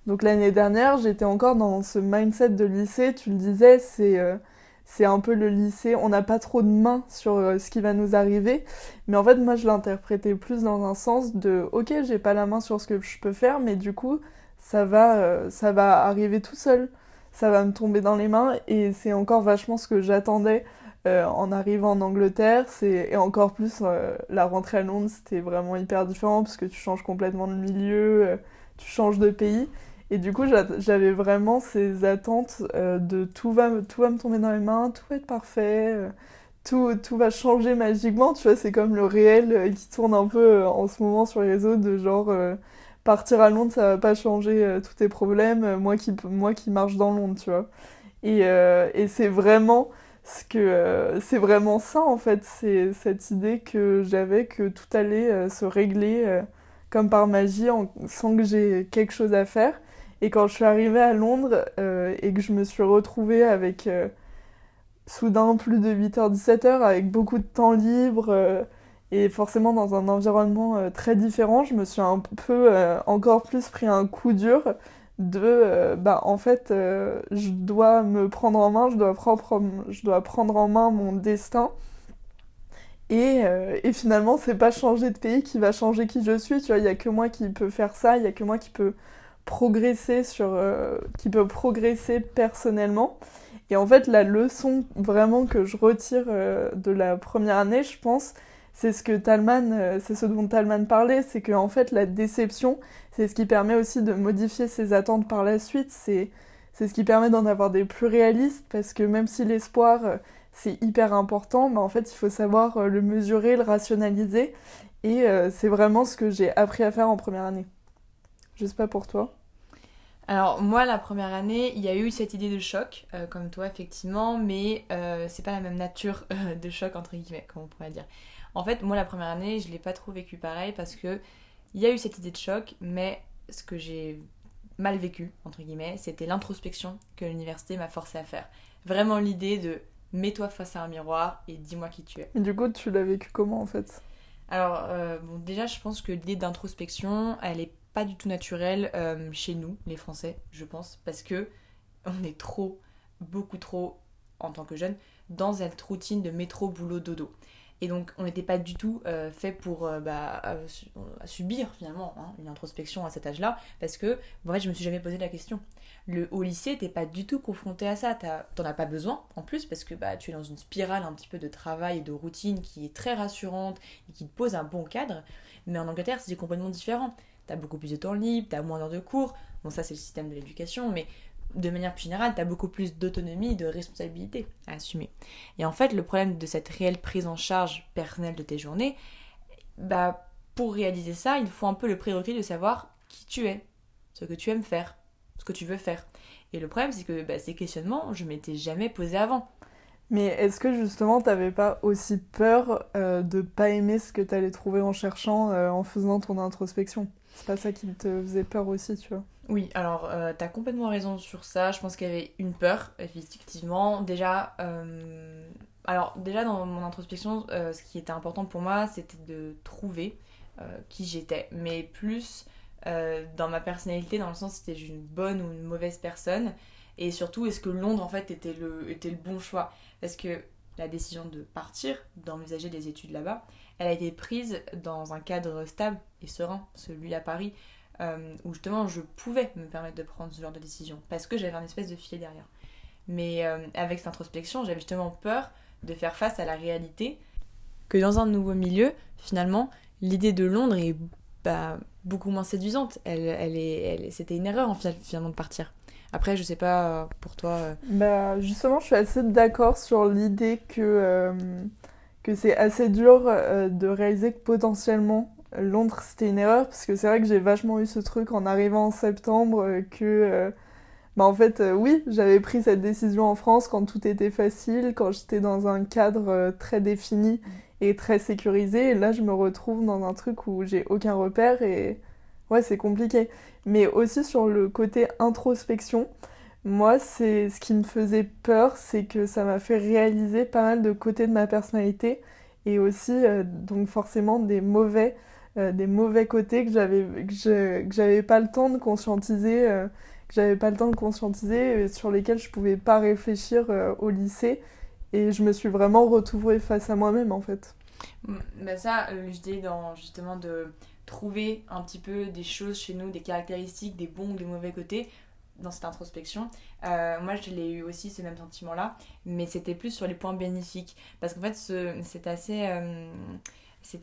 donc 0.07 0.23
l'année 0.23 0.53
dernière, 0.53 0.99
j'étais 0.99 1.25
encore 1.25 1.57
dans 1.57 1.83
ce 1.83 1.99
mindset 1.99 2.51
de 2.51 2.65
lycée. 2.65 3.15
Tu 3.15 3.31
le 3.31 3.37
disais, 3.37 3.79
c'est 3.79 4.19
euh, 4.19 4.37
c'est 4.85 5.05
un 5.05 5.21
peu 5.21 5.35
le 5.35 5.49
lycée, 5.49 5.97
on 5.97 6.09
n'a 6.09 6.23
pas 6.23 6.39
trop 6.39 6.63
de 6.63 6.69
main 6.69 7.05
sur 7.09 7.37
euh, 7.37 7.59
ce 7.59 7.71
qui 7.71 7.81
va 7.81 7.93
nous 7.95 8.15
arriver, 8.15 8.65
mais 9.09 9.17
en 9.17 9.25
fait 9.25 9.37
moi 9.37 9.57
je 9.57 9.67
l'interprétais 9.67 10.35
plus 10.35 10.63
dans 10.65 10.85
un 10.85 10.95
sens 10.95 11.35
de 11.35 11.67
ok 11.73 11.93
j'ai 12.05 12.19
pas 12.19 12.35
la 12.35 12.47
main 12.47 12.61
sur 12.61 12.81
ce 12.81 12.87
que 12.87 13.01
je 13.01 13.19
peux 13.21 13.33
faire, 13.33 13.61
mais 13.61 13.77
du 13.77 13.93
coup 13.93 14.21
ça 14.59 14.85
va, 14.85 15.17
euh, 15.17 15.51
ça 15.51 15.73
va 15.73 16.05
arriver 16.05 16.41
tout 16.41 16.57
seul, 16.57 16.91
ça 17.33 17.51
va 17.51 17.65
me 17.65 17.73
tomber 17.73 18.01
dans 18.01 18.17
les 18.17 18.29
mains 18.29 18.55
et 18.69 18.93
c'est 18.93 19.13
encore 19.13 19.43
vachement 19.43 19.77
ce 19.77 19.89
que 19.89 20.01
j'attendais 20.03 20.65
euh, 21.07 21.25
en 21.25 21.53
arrivant 21.53 21.93
en 21.93 22.01
Angleterre, 22.01 22.67
c'est 22.69 23.09
et 23.11 23.17
encore 23.17 23.55
plus 23.55 23.83
la 24.29 24.45
rentrée 24.47 24.79
à 24.79 24.83
Londres 24.83 25.09
c'était 25.11 25.41
vraiment 25.41 25.77
hyper 25.77 26.07
différent 26.07 26.43
parce 26.45 26.57
que 26.57 26.67
tu 26.67 26.77
changes 26.77 27.03
complètement 27.03 27.47
de 27.49 27.55
milieu, 27.55 28.39
tu 28.77 28.87
changes 28.89 29.19
de 29.19 29.31
pays. 29.31 29.69
Et 30.13 30.19
du 30.19 30.35
coup, 30.35 30.45
j'avais 30.79 31.11
vraiment 31.11 31.59
ces 31.59 32.05
attentes 32.05 32.63
euh, 32.75 32.99
de 32.99 33.25
tout 33.25 33.51
va, 33.53 33.71
tout 33.89 34.03
va 34.03 34.11
me 34.11 34.19
tomber 34.19 34.39
dans 34.39 34.53
les 34.53 34.59
mains, 34.59 34.91
tout 34.91 35.03
va 35.09 35.17
être 35.17 35.27
parfait, 35.27 35.95
euh, 35.95 36.11
tout, 36.65 36.95
tout 37.03 37.17
va 37.17 37.31
changer 37.31 37.75
magiquement. 37.75 38.35
Tu 38.35 38.43
vois, 38.43 38.55
c'est 38.57 38.73
comme 38.73 38.95
le 38.95 39.07
réel 39.07 39.53
euh, 39.53 39.71
qui 39.71 39.89
tourne 39.89 40.13
un 40.15 40.27
peu 40.29 40.67
en 40.67 40.87
ce 40.87 41.03
moment 41.03 41.25
sur 41.25 41.41
les 41.41 41.53
réseaux 41.53 41.77
de 41.77 41.97
genre 41.97 42.31
partir 43.05 43.41
à 43.41 43.49
Londres, 43.51 43.73
ça 43.73 43.83
va 43.93 43.99
pas 43.99 44.15
changer 44.15 44.81
tous 44.85 44.95
tes 44.95 45.09
problèmes, 45.09 45.77
moi 45.77 45.97
qui, 45.97 46.15
moi 46.25 46.55
qui 46.55 46.71
marche 46.71 46.97
dans 46.97 47.13
Londres, 47.13 47.41
tu 47.43 47.51
vois. 47.51 47.69
Et, 48.23 48.41
et 48.41 49.09
c'est 49.09 49.29
vraiment 49.29 49.91
ce 50.25 50.45
que 50.45 51.19
c'est 51.23 51.39
vraiment 51.39 51.79
ça 51.81 52.03
en 52.03 52.19
fait, 52.19 52.45
c'est 52.45 52.93
cette 52.95 53.31
idée 53.31 53.61
que 53.61 54.03
j'avais 54.05 54.47
que 54.47 54.69
tout 54.69 54.87
allait 54.95 55.49
se 55.51 55.65
régler 55.65 56.43
comme 56.91 57.11
par 57.11 57.27
magie 57.27 57.69
sans 58.09 58.37
que 58.37 58.45
j'ai 58.45 58.89
quelque 58.91 59.13
chose 59.13 59.35
à 59.35 59.45
faire. 59.47 59.81
Et 60.23 60.31
quand 60.31 60.47
je 60.47 60.55
suis 60.55 60.65
arrivée 60.65 61.01
à 61.01 61.13
Londres 61.15 61.65
euh, 61.81 62.15
et 62.23 62.33
que 62.33 62.41
je 62.41 62.53
me 62.53 62.63
suis 62.63 62.85
retrouvée 62.85 63.43
avec 63.43 63.89
euh, 63.89 64.09
soudain 65.07 65.57
plus 65.57 65.81
de 65.81 65.93
8h, 65.93 66.33
17h, 66.33 66.81
avec 66.83 67.11
beaucoup 67.11 67.39
de 67.39 67.43
temps 67.45 67.73
libre 67.73 68.27
euh, 68.29 68.63
et 69.11 69.29
forcément 69.29 69.73
dans 69.73 69.97
un 69.97 70.07
environnement 70.09 70.91
très 70.93 71.17
différent, 71.17 71.65
je 71.65 71.75
me 71.75 71.85
suis 71.85 72.01
un 72.01 72.21
peu 72.47 72.71
encore 73.07 73.43
plus 73.43 73.69
pris 73.69 73.87
un 73.87 74.07
coup 74.07 74.33
dur 74.33 74.75
de 75.19 75.95
bah 75.99 76.21
en 76.23 76.39
fait 76.39 76.69
je 76.71 77.51
dois 77.51 78.03
me 78.03 78.31
prendre 78.31 78.59
en 78.59 78.71
main, 78.71 78.89
je 78.89 78.97
dois 78.97 79.13
prendre, 79.13 79.69
je 79.91 80.03
dois 80.03 80.23
prendre 80.23 80.57
en 80.57 80.69
main 80.69 80.91
mon 80.91 81.13
destin. 81.13 81.73
Et, 83.11 83.43
et 83.85 83.93
finalement, 83.93 84.39
c'est 84.39 84.55
pas 84.55 84.71
changer 84.71 85.11
de 85.11 85.19
pays 85.19 85.43
qui 85.43 85.59
va 85.59 85.73
changer 85.73 86.07
qui 86.07 86.25
je 86.25 86.39
suis. 86.39 86.63
Tu 86.63 86.69
vois, 86.69 86.79
il 86.79 86.85
y 86.85 86.89
a 86.89 86.95
que 86.95 87.11
moi 87.11 87.29
qui 87.29 87.51
peut 87.51 87.69
faire 87.69 87.95
ça, 87.95 88.17
il 88.17 88.23
y 88.23 88.27
a 88.27 88.33
que 88.33 88.45
moi 88.45 88.57
qui 88.57 88.71
peut 88.71 88.95
progresser 89.45 90.25
sur 90.25 90.51
euh, 90.53 90.99
qui 91.19 91.31
peut 91.31 91.47
progresser 91.47 92.21
personnellement. 92.21 93.19
Et 93.71 93.77
en 93.77 93.87
fait 93.87 94.07
la 94.07 94.23
leçon 94.23 94.85
vraiment 94.97 95.47
que 95.47 95.65
je 95.65 95.77
retire 95.77 96.25
euh, 96.29 96.71
de 96.75 96.91
la 96.91 97.17
première 97.17 97.57
année 97.57 97.83
je 97.83 97.99
pense 97.99 98.35
c'est 98.75 98.93
ce 98.93 99.03
que 99.03 99.17
Talman 99.17 99.73
euh, 99.73 99.99
c'est 100.01 100.15
ce 100.15 100.27
dont 100.27 100.47
Talman 100.47 100.87
parlait 100.87 101.23
c'est 101.23 101.41
que 101.41 101.53
en 101.53 101.69
fait 101.69 101.91
la 101.91 102.07
déception 102.07 102.79
c'est 103.13 103.29
ce 103.29 103.35
qui 103.35 103.47
permet 103.47 103.75
aussi 103.75 104.03
de 104.03 104.13
modifier 104.15 104.69
ses 104.69 104.93
attentes 104.93 105.29
par 105.29 105.45
la 105.45 105.59
suite. 105.59 105.91
C'est 105.91 106.31
c'est 106.73 106.89
ce 106.89 106.95
qui 106.95 107.05
permet 107.05 107.31
d'en 107.31 107.45
avoir 107.47 107.71
des 107.71 107.85
plus 107.85 108.07
réalistes 108.07 108.65
parce 108.71 108.95
que 108.95 109.03
même 109.03 109.27
si 109.27 109.45
l'espoir 109.45 110.01
c'est 110.53 110.83
hyper 110.83 111.13
important 111.15 111.69
mais 111.69 111.79
en 111.79 111.89
fait 111.89 112.11
il 112.13 112.17
faut 112.17 112.31
savoir 112.31 112.89
le 112.89 113.03
mesurer 113.03 113.57
le 113.57 113.63
rationaliser. 113.63 114.55
Et 115.05 115.25
c'est 115.51 115.69
vraiment 115.69 116.05
ce 116.05 116.17
que 116.17 116.31
j'ai 116.31 116.57
appris 116.57 116.85
à 116.85 116.93
faire 116.93 117.09
en 117.09 117.17
première 117.17 117.45
année 117.45 117.67
je 118.55 118.67
sais 118.67 118.75
pas 118.75 118.89
pour 118.89 119.07
toi. 119.07 119.35
Alors 120.29 120.63
moi 120.63 120.85
la 120.85 120.99
première 120.99 121.33
année, 121.35 121.73
il 121.75 121.83
y 121.83 121.89
a 121.89 121.97
eu 121.97 122.11
cette 122.11 122.33
idée 122.35 122.49
de 122.49 122.59
choc, 122.59 123.07
euh, 123.13 123.27
comme 123.27 123.51
toi 123.51 123.67
effectivement, 123.67 124.39
mais 124.39 124.85
euh, 124.93 125.27
c'est 125.29 125.45
pas 125.45 125.51
la 125.53 125.61
même 125.61 125.77
nature 125.77 126.25
euh, 126.33 126.55
de 126.55 126.71
choc 126.71 126.95
entre 126.95 127.17
guillemets, 127.17 127.47
comme 127.53 127.65
on 127.65 127.67
pourrait 127.67 127.91
dire. 127.91 128.05
En 128.55 128.65
fait, 128.65 128.83
moi 128.83 128.97
la 128.97 129.05
première 129.05 129.29
année, 129.29 129.61
je 129.61 129.69
l'ai 129.71 129.79
pas 129.79 129.93
trop 129.93 130.13
vécu 130.13 130.37
pareil 130.37 130.73
parce 130.73 130.95
que 130.95 131.21
il 131.75 131.81
y 131.81 131.87
a 131.87 131.91
eu 131.91 131.99
cette 131.99 132.19
idée 132.19 132.31
de 132.31 132.37
choc, 132.37 132.75
mais 132.81 133.23
ce 133.49 133.63
que 133.63 133.79
j'ai 133.79 134.21
mal 134.79 134.97
vécu 134.99 135.33
entre 135.45 135.63
guillemets, 135.63 135.97
c'était 135.97 136.27
l'introspection 136.27 136.99
que 137.17 137.25
l'université 137.25 137.77
m'a 137.77 137.89
forcé 137.89 138.19
à 138.19 138.25
faire. 138.25 138.49
Vraiment 138.87 139.19
l'idée 139.19 139.59
de 139.59 139.81
mets-toi 140.13 140.49
face 140.49 140.77
à 140.77 140.83
un 140.83 140.89
miroir 140.89 141.43
et 141.49 141.55
dis-moi 141.55 141.89
qui 141.89 142.05
tu 142.05 142.21
es. 142.21 142.31
Et 142.35 142.41
du 142.41 142.55
coup, 142.55 142.69
tu 142.69 142.91
l'as 142.91 143.03
vécu 143.05 143.31
comment 143.33 143.61
en 143.61 143.67
fait? 143.67 144.03
Alors, 144.49 144.85
euh, 144.89 145.19
bon, 145.19 145.39
déjà, 145.39 145.67
je 145.67 145.81
pense 145.81 146.03
que 146.03 146.13
l'idée 146.13 146.37
d'introspection, 146.37 147.39
elle 147.43 147.61
est 147.61 147.73
pas 147.95 148.05
du 148.05 148.17
tout 148.17 148.29
naturelle 148.29 148.91
euh, 148.95 149.31
chez 149.33 149.55
nous, 149.55 149.77
les 149.87 149.97
Français, 149.97 150.39
je 150.51 150.65
pense, 150.65 151.01
parce 151.05 151.23
que 151.23 151.49
on 152.05 152.25
est 152.25 152.39
trop, 152.39 152.81
beaucoup 153.21 153.59
trop, 153.59 153.99
en 154.41 154.51
tant 154.51 154.65
que 154.65 154.77
jeunes, 154.77 154.97
dans 155.31 155.53
cette 155.55 155.81
routine 155.83 156.23
de 156.23 156.31
métro, 156.31 156.69
boulot, 156.69 157.01
dodo. 157.01 157.33
Et 157.81 157.89
donc, 157.89 158.13
on 158.17 158.23
n'était 158.23 158.45
pas 158.45 158.59
du 158.59 158.75
tout 158.75 159.03
euh, 159.07 159.33
fait 159.33 159.51
pour 159.51 159.87
euh, 159.87 159.99
bah, 159.99 160.41
su- 160.69 160.87
subir 161.25 161.69
finalement 161.77 162.15
hein, 162.17 162.33
une 162.39 162.47
introspection 162.47 163.05
à 163.05 163.11
cet 163.11 163.27
âge-là, 163.27 163.59
parce 163.81 163.97
que 163.97 164.19
en 164.49 164.53
fait, 164.53 164.61
je 164.61 164.69
me 164.69 164.75
suis 164.75 164.85
jamais 164.85 165.01
posé 165.01 165.19
la 165.19 165.29
question. 165.29 165.59
Le, 166.07 166.29
au 166.31 166.43
lycée, 166.45 166.79
t'es 166.79 166.89
pas 166.89 167.07
du 167.07 167.27
tout 167.27 167.41
confronté 167.41 167.89
à 167.89 167.97
ça. 167.97 168.17
T'en 168.55 168.65
as 168.65 168.73
pas 168.75 168.87
besoin 168.87 169.25
en 169.35 169.43
plus, 169.43 169.67
parce 169.67 169.83
que 169.85 169.95
bah, 169.97 170.17
tu 170.17 170.31
es 170.31 170.35
dans 170.35 170.45
une 170.45 170.59
spirale 170.59 171.03
un 171.03 171.13
petit 171.13 171.29
peu 171.29 171.39
de 171.39 171.49
travail 171.49 171.99
et 171.99 172.01
de 172.03 172.13
routine 172.13 172.61
qui 172.63 172.85
est 172.85 172.95
très 172.95 173.15
rassurante 173.15 173.79
et 174.09 174.13
qui 174.13 174.27
te 174.27 174.33
pose 174.35 174.55
un 174.55 174.65
bon 174.65 174.85
cadre. 174.85 175.23
Mais 175.67 175.79
en 175.79 175.89
Angleterre, 175.89 176.21
c'est 176.21 176.37
complètement 176.37 176.71
différent. 176.71 177.15
T'as 177.47 177.57
beaucoup 177.57 177.79
plus 177.79 177.91
de 177.91 177.97
temps 177.97 178.15
libre, 178.15 178.49
t'as 178.51 178.63
moins 178.63 178.79
d'heures 178.79 178.91
de 178.91 179.01
cours. 179.01 179.35
Bon, 179.65 179.71
ça, 179.71 179.83
c'est 179.83 179.95
le 179.95 180.01
système 180.01 180.29
de 180.29 180.35
l'éducation, 180.35 180.91
mais 180.91 181.07
de 181.55 181.71
manière 181.71 181.95
plus 181.95 182.05
générale, 182.05 182.33
t'as 182.35 182.45
beaucoup 182.45 182.69
plus 182.69 182.97
d'autonomie 182.97 183.57
de 183.57 183.67
responsabilité 183.67 184.47
à 184.67 184.75
assumer. 184.75 185.11
Et 185.59 185.65
en 185.65 185.73
fait, 185.73 185.93
le 185.93 186.03
problème 186.03 186.39
de 186.39 186.47
cette 186.47 186.69
réelle 186.69 186.99
prise 186.99 187.27
en 187.27 187.37
charge 187.37 187.91
personnelle 187.95 188.35
de 188.35 188.43
tes 188.43 188.59
journées, 188.59 188.97
bah, 189.79 190.29
pour 190.55 190.75
réaliser 190.75 191.15
ça, 191.15 191.39
il 191.39 191.47
faut 191.47 191.67
un 191.67 191.75
peu 191.75 191.89
le 191.89 191.99
prérequis 191.99 192.37
de 192.37 192.43
savoir 192.43 192.95
qui 193.09 193.27
tu 193.27 193.47
es, 193.47 193.65
ce 194.15 194.25
que 194.25 194.35
tu 194.35 194.51
aimes 194.51 194.63
faire, 194.63 194.97
ce 195.39 195.45
que 195.45 195.53
tu 195.53 195.65
veux 195.65 195.77
faire. 195.77 196.07
Et 196.53 196.61
le 196.61 196.69
problème, 196.69 196.93
c'est 196.93 197.05
que 197.05 197.23
bah, 197.23 197.39
ces 197.39 197.55
questionnements, 197.55 198.13
je 198.13 198.25
m'étais 198.25 198.55
jamais 198.55 198.89
posé 198.89 199.17
avant. 199.17 199.49
Mais 200.11 200.27
est-ce 200.27 200.61
que 200.61 200.75
justement 200.75 201.23
t'avais 201.23 201.51
pas 201.51 201.79
aussi 201.81 202.19
peur 202.19 202.85
euh, 202.97 203.23
de 203.23 203.41
pas 203.41 203.71
aimer 203.71 203.99
ce 203.99 204.13
que 204.13 204.21
t'allais 204.21 204.51
trouver 204.51 204.83
en 204.83 204.93
cherchant, 204.93 205.53
euh, 205.53 205.71
en 205.71 205.85
faisant 205.85 206.21
ton 206.21 206.39
introspection? 206.39 207.09
C'est 207.35 207.47
pas 207.47 207.57
ça 207.57 207.73
qui 207.73 207.87
te 207.95 208.23
faisait 208.23 208.45
peur 208.45 208.69
aussi, 208.69 208.97
tu 208.97 209.09
vois? 209.09 209.25
Oui, 209.49 209.69
alors 209.75 210.09
euh, 210.11 210.33
t'as 210.37 210.49
complètement 210.49 210.89
raison 210.89 211.19
sur 211.19 211.45
ça. 211.45 211.73
Je 211.73 211.81
pense 211.81 211.97
qu'il 211.97 212.07
y 212.07 212.11
avait 212.11 212.33
une 212.39 212.53
peur, 212.53 212.93
effectivement. 212.99 214.03
Déjà, 214.03 214.55
euh, 214.61 215.49
alors 215.85 216.15
déjà 216.17 216.45
dans 216.45 216.65
mon 216.65 216.85
introspection, 216.85 217.47
euh, 217.51 217.73
ce 217.73 217.83
qui 217.83 217.99
était 217.99 218.13
important 218.13 218.45
pour 218.45 218.61
moi, 218.61 218.87
c'était 218.87 219.19
de 219.27 219.57
trouver 219.65 220.19
qui 220.89 221.05
j'étais, 221.07 221.49
mais 221.51 221.83
plus 221.83 222.47
dans 222.85 223.49
ma 223.49 223.61
personnalité, 223.61 224.19
dans 224.19 224.29
le 224.29 224.35
sens 224.35 224.53
si 224.53 224.59
c'était 224.61 224.81
une 224.81 225.01
bonne 225.01 225.41
ou 225.41 225.51
une 225.51 225.65
mauvaise 225.65 225.99
personne, 225.99 226.53
et 226.99 227.11
surtout 227.11 227.47
est-ce 227.47 227.59
que 227.59 227.71
Londres 227.71 228.05
en 228.05 228.09
fait 228.09 228.31
était 228.31 228.53
le, 228.53 228.89
était 228.89 229.11
le 229.11 229.17
bon 229.17 229.41
choix, 229.41 229.73
parce 230.01 230.15
que 230.15 230.41
la 230.79 230.87
décision 230.87 231.25
de 231.25 231.43
partir, 231.43 231.97
d'envisager 232.17 232.69
des 232.69 232.87
études 232.87 233.11
là-bas, 233.11 233.45
elle 233.79 233.89
a 233.89 233.93
été 233.93 234.13
prise 234.13 234.61
dans 234.83 235.13
un 235.15 235.21
cadre 235.21 235.65
stable 235.65 235.99
et 236.23 236.27
serein, 236.27 236.67
celui 236.75 237.15
à 237.15 237.21
Paris 237.21 237.53
euh, 238.01 238.35
où 238.45 238.55
justement 238.55 238.89
je 238.89 239.01
pouvais 239.01 239.51
me 239.57 239.67
permettre 239.67 239.97
de 239.97 240.03
prendre 240.03 240.33
ce 240.33 240.41
genre 240.41 240.53
de 240.53 240.59
décision 240.59 240.99
parce 241.09 241.27
que 241.27 241.37
j'avais 241.37 241.55
un 241.55 241.63
espèce 241.63 241.89
de 241.91 241.97
filet 241.97 242.19
derrière. 242.19 242.47
Mais 243.09 243.45
euh, 243.45 243.59
avec 243.75 243.99
cette 243.99 244.09
introspection, 244.09 244.65
j'avais 244.65 244.77
justement 244.81 245.11
peur 245.11 245.51
de 245.83 245.95
faire 245.95 246.15
face 246.17 246.39
à 246.39 246.45
la 246.45 246.55
réalité 246.55 247.19
que 247.89 247.99
dans 247.99 248.19
un 248.19 248.27
nouveau 248.27 248.55
milieu, 248.55 248.93
finalement, 249.19 249.69
l'idée 250.01 250.33
de 250.33 250.45
Londres 250.45 250.77
est 250.77 250.97
bah, 251.45 251.79
beaucoup 252.05 252.31
moins 252.31 252.45
séduisante. 252.45 252.99
Elle, 253.05 253.21
elle 253.27 253.57
est, 253.57 253.81
elle- 253.83 254.13
c'était 254.13 254.37
une 254.37 254.47
erreur 254.47 254.71
en 254.71 254.75
final- 254.75 254.95
finalement 255.03 255.29
de 255.31 255.35
partir. 255.35 255.75
Après, 256.13 256.37
je 256.37 256.43
sais 256.43 256.57
pas 256.57 257.03
euh, 257.03 257.07
pour 257.21 257.37
toi. 257.37 257.75
Bah, 257.89 258.39
justement, 258.41 258.81
je 258.81 258.87
suis 258.87 258.95
assez 258.95 259.23
d'accord 259.23 259.77
sur 259.77 260.07
l'idée 260.07 260.61
que, 260.69 261.35
que 262.23 262.35
c'est 262.35 262.57
assez 262.57 262.89
dur 262.89 263.25
euh, 263.27 263.69
de 263.69 263.89
réaliser 263.89 264.33
que 264.33 264.39
potentiellement 264.39 265.35
Londres 265.59 266.01
c'était 266.03 266.29
une 266.29 266.39
erreur, 266.39 266.67
parce 266.67 266.87
que 266.87 266.97
c'est 266.97 267.07
vrai 267.09 267.21
que 267.21 267.27
j'ai 267.27 267.39
vachement 267.39 267.81
eu 267.81 267.87
ce 267.87 267.99
truc 268.01 268.33
en 268.33 268.47
arrivant 268.47 268.87
en 268.87 268.91
septembre, 268.91 269.63
euh, 269.65 269.83
que, 269.83 270.05
euh, 270.05 270.51
bah 271.17 271.25
en 271.27 271.35
fait, 271.35 271.61
euh, 271.61 271.73
oui, 271.75 272.03
j'avais 272.07 272.41
pris 272.41 272.63
cette 272.63 272.81
décision 272.81 273.25
en 273.27 273.35
France 273.35 273.69
quand 273.69 273.85
tout 273.85 274.07
était 274.09 274.31
facile, 274.31 274.95
quand 274.95 275.13
j'étais 275.13 275.41
dans 275.41 275.69
un 275.69 275.85
cadre 275.85 276.29
euh, 276.31 276.53
très 276.53 276.81
défini 276.81 277.41
et 277.81 277.97
très 277.97 278.19
sécurisé, 278.19 278.91
et 278.91 278.95
là 278.95 279.13
je 279.13 279.23
me 279.23 279.33
retrouve 279.35 279.85
dans 279.85 280.05
un 280.05 280.15
truc 280.15 280.47
où 280.47 280.65
j'ai 280.65 280.85
aucun 280.89 281.15
repère 281.15 281.61
et 281.63 282.01
ouais, 282.51 282.63
c'est 282.63 282.77
compliqué. 282.79 283.29
Mais 283.67 283.87
aussi 283.87 284.25
sur 284.25 284.49
le 284.49 284.69
côté 284.69 285.09
introspection. 285.19 286.09
Moi, 286.65 286.99
c'est 287.01 287.49
ce 287.51 287.59
qui 287.61 287.75
me 287.75 287.83
faisait 287.83 288.23
peur, 288.25 288.77
c'est 288.77 289.05
que 289.05 289.27
ça 289.27 289.45
m'a 289.45 289.59
fait 289.59 289.79
réaliser 289.79 290.45
pas 290.45 290.63
mal 290.63 290.83
de 290.83 290.93
côtés 290.93 291.27
de 291.27 291.33
ma 291.33 291.47
personnalité 291.49 292.21
et 292.67 292.79
aussi 292.79 293.11
euh, 293.13 293.43
donc 293.45 293.89
forcément 293.89 294.39
des 294.39 294.61
mauvais 294.61 295.17
euh, 295.59 295.73
des 295.73 295.87
mauvais 295.89 296.27
côtés 296.27 296.65
que 296.65 296.71
j'avais 296.73 297.05
que 297.27 297.33
je- 297.35 298.21
pas 298.23 298.39
le 298.41 298.49
temps 298.51 298.71
de 298.71 298.79
conscientiser 298.79 299.69
euh, 299.69 299.89
que 300.29 300.35
j'avais 300.35 300.57
pas 300.57 300.71
le 300.71 300.77
temps 300.77 300.89
de 300.91 300.95
conscientiser 300.97 301.83
et 301.83 301.89
sur 301.89 302.11
lesquels 302.13 302.39
je 302.39 302.49
pouvais 302.51 302.77
pas 302.77 303.01
réfléchir 303.01 303.67
au 303.99 304.09
lycée 304.11 304.61
et 305.13 305.33
je 305.33 305.43
me 305.43 305.53
suis 305.53 305.69
vraiment 305.69 306.07
retrouvée 306.09 306.59
face 306.61 306.89
à 306.91 306.97
moi-même 306.97 307.33
en 307.33 307.41
fait. 307.41 307.75
Bah 308.61 308.77
ça, 308.77 309.09
euh, 309.11 309.27
l'idée 309.27 309.61
dans 309.61 309.95
justement 309.95 310.37
de 310.37 310.73
trouver 311.07 311.65
un 311.69 311.83
petit 311.83 311.99
peu 311.99 312.27
des 312.27 312.45
choses 312.45 312.79
chez 312.79 312.95
nous, 312.95 313.11
des 313.11 313.21
caractéristiques, 313.21 313.97
des 313.97 314.07
bons 314.07 314.31
ou 314.31 314.37
des 314.37 314.45
mauvais 314.45 314.73
côtés 314.73 315.09
dans 315.63 315.71
cette 315.71 315.85
introspection. 315.85 316.51
Euh, 316.85 317.21
moi, 317.21 317.37
je 317.37 317.51
l'ai 317.51 317.71
eu 317.71 317.83
aussi 317.83 318.11
ce 318.11 318.23
même 318.23 318.37
sentiment-là, 318.37 318.97
mais 319.27 319.47
c'était 319.47 319.75
plus 319.75 319.91
sur 319.95 320.07
les 320.07 320.15
points 320.15 320.35
bénéfiques. 320.35 320.97
Parce 321.21 321.35
qu'en 321.35 321.41
fait, 321.43 321.55
ce- 321.55 322.01
c'était 322.03 322.31
assez, 322.31 322.67
euh, 322.67 323.11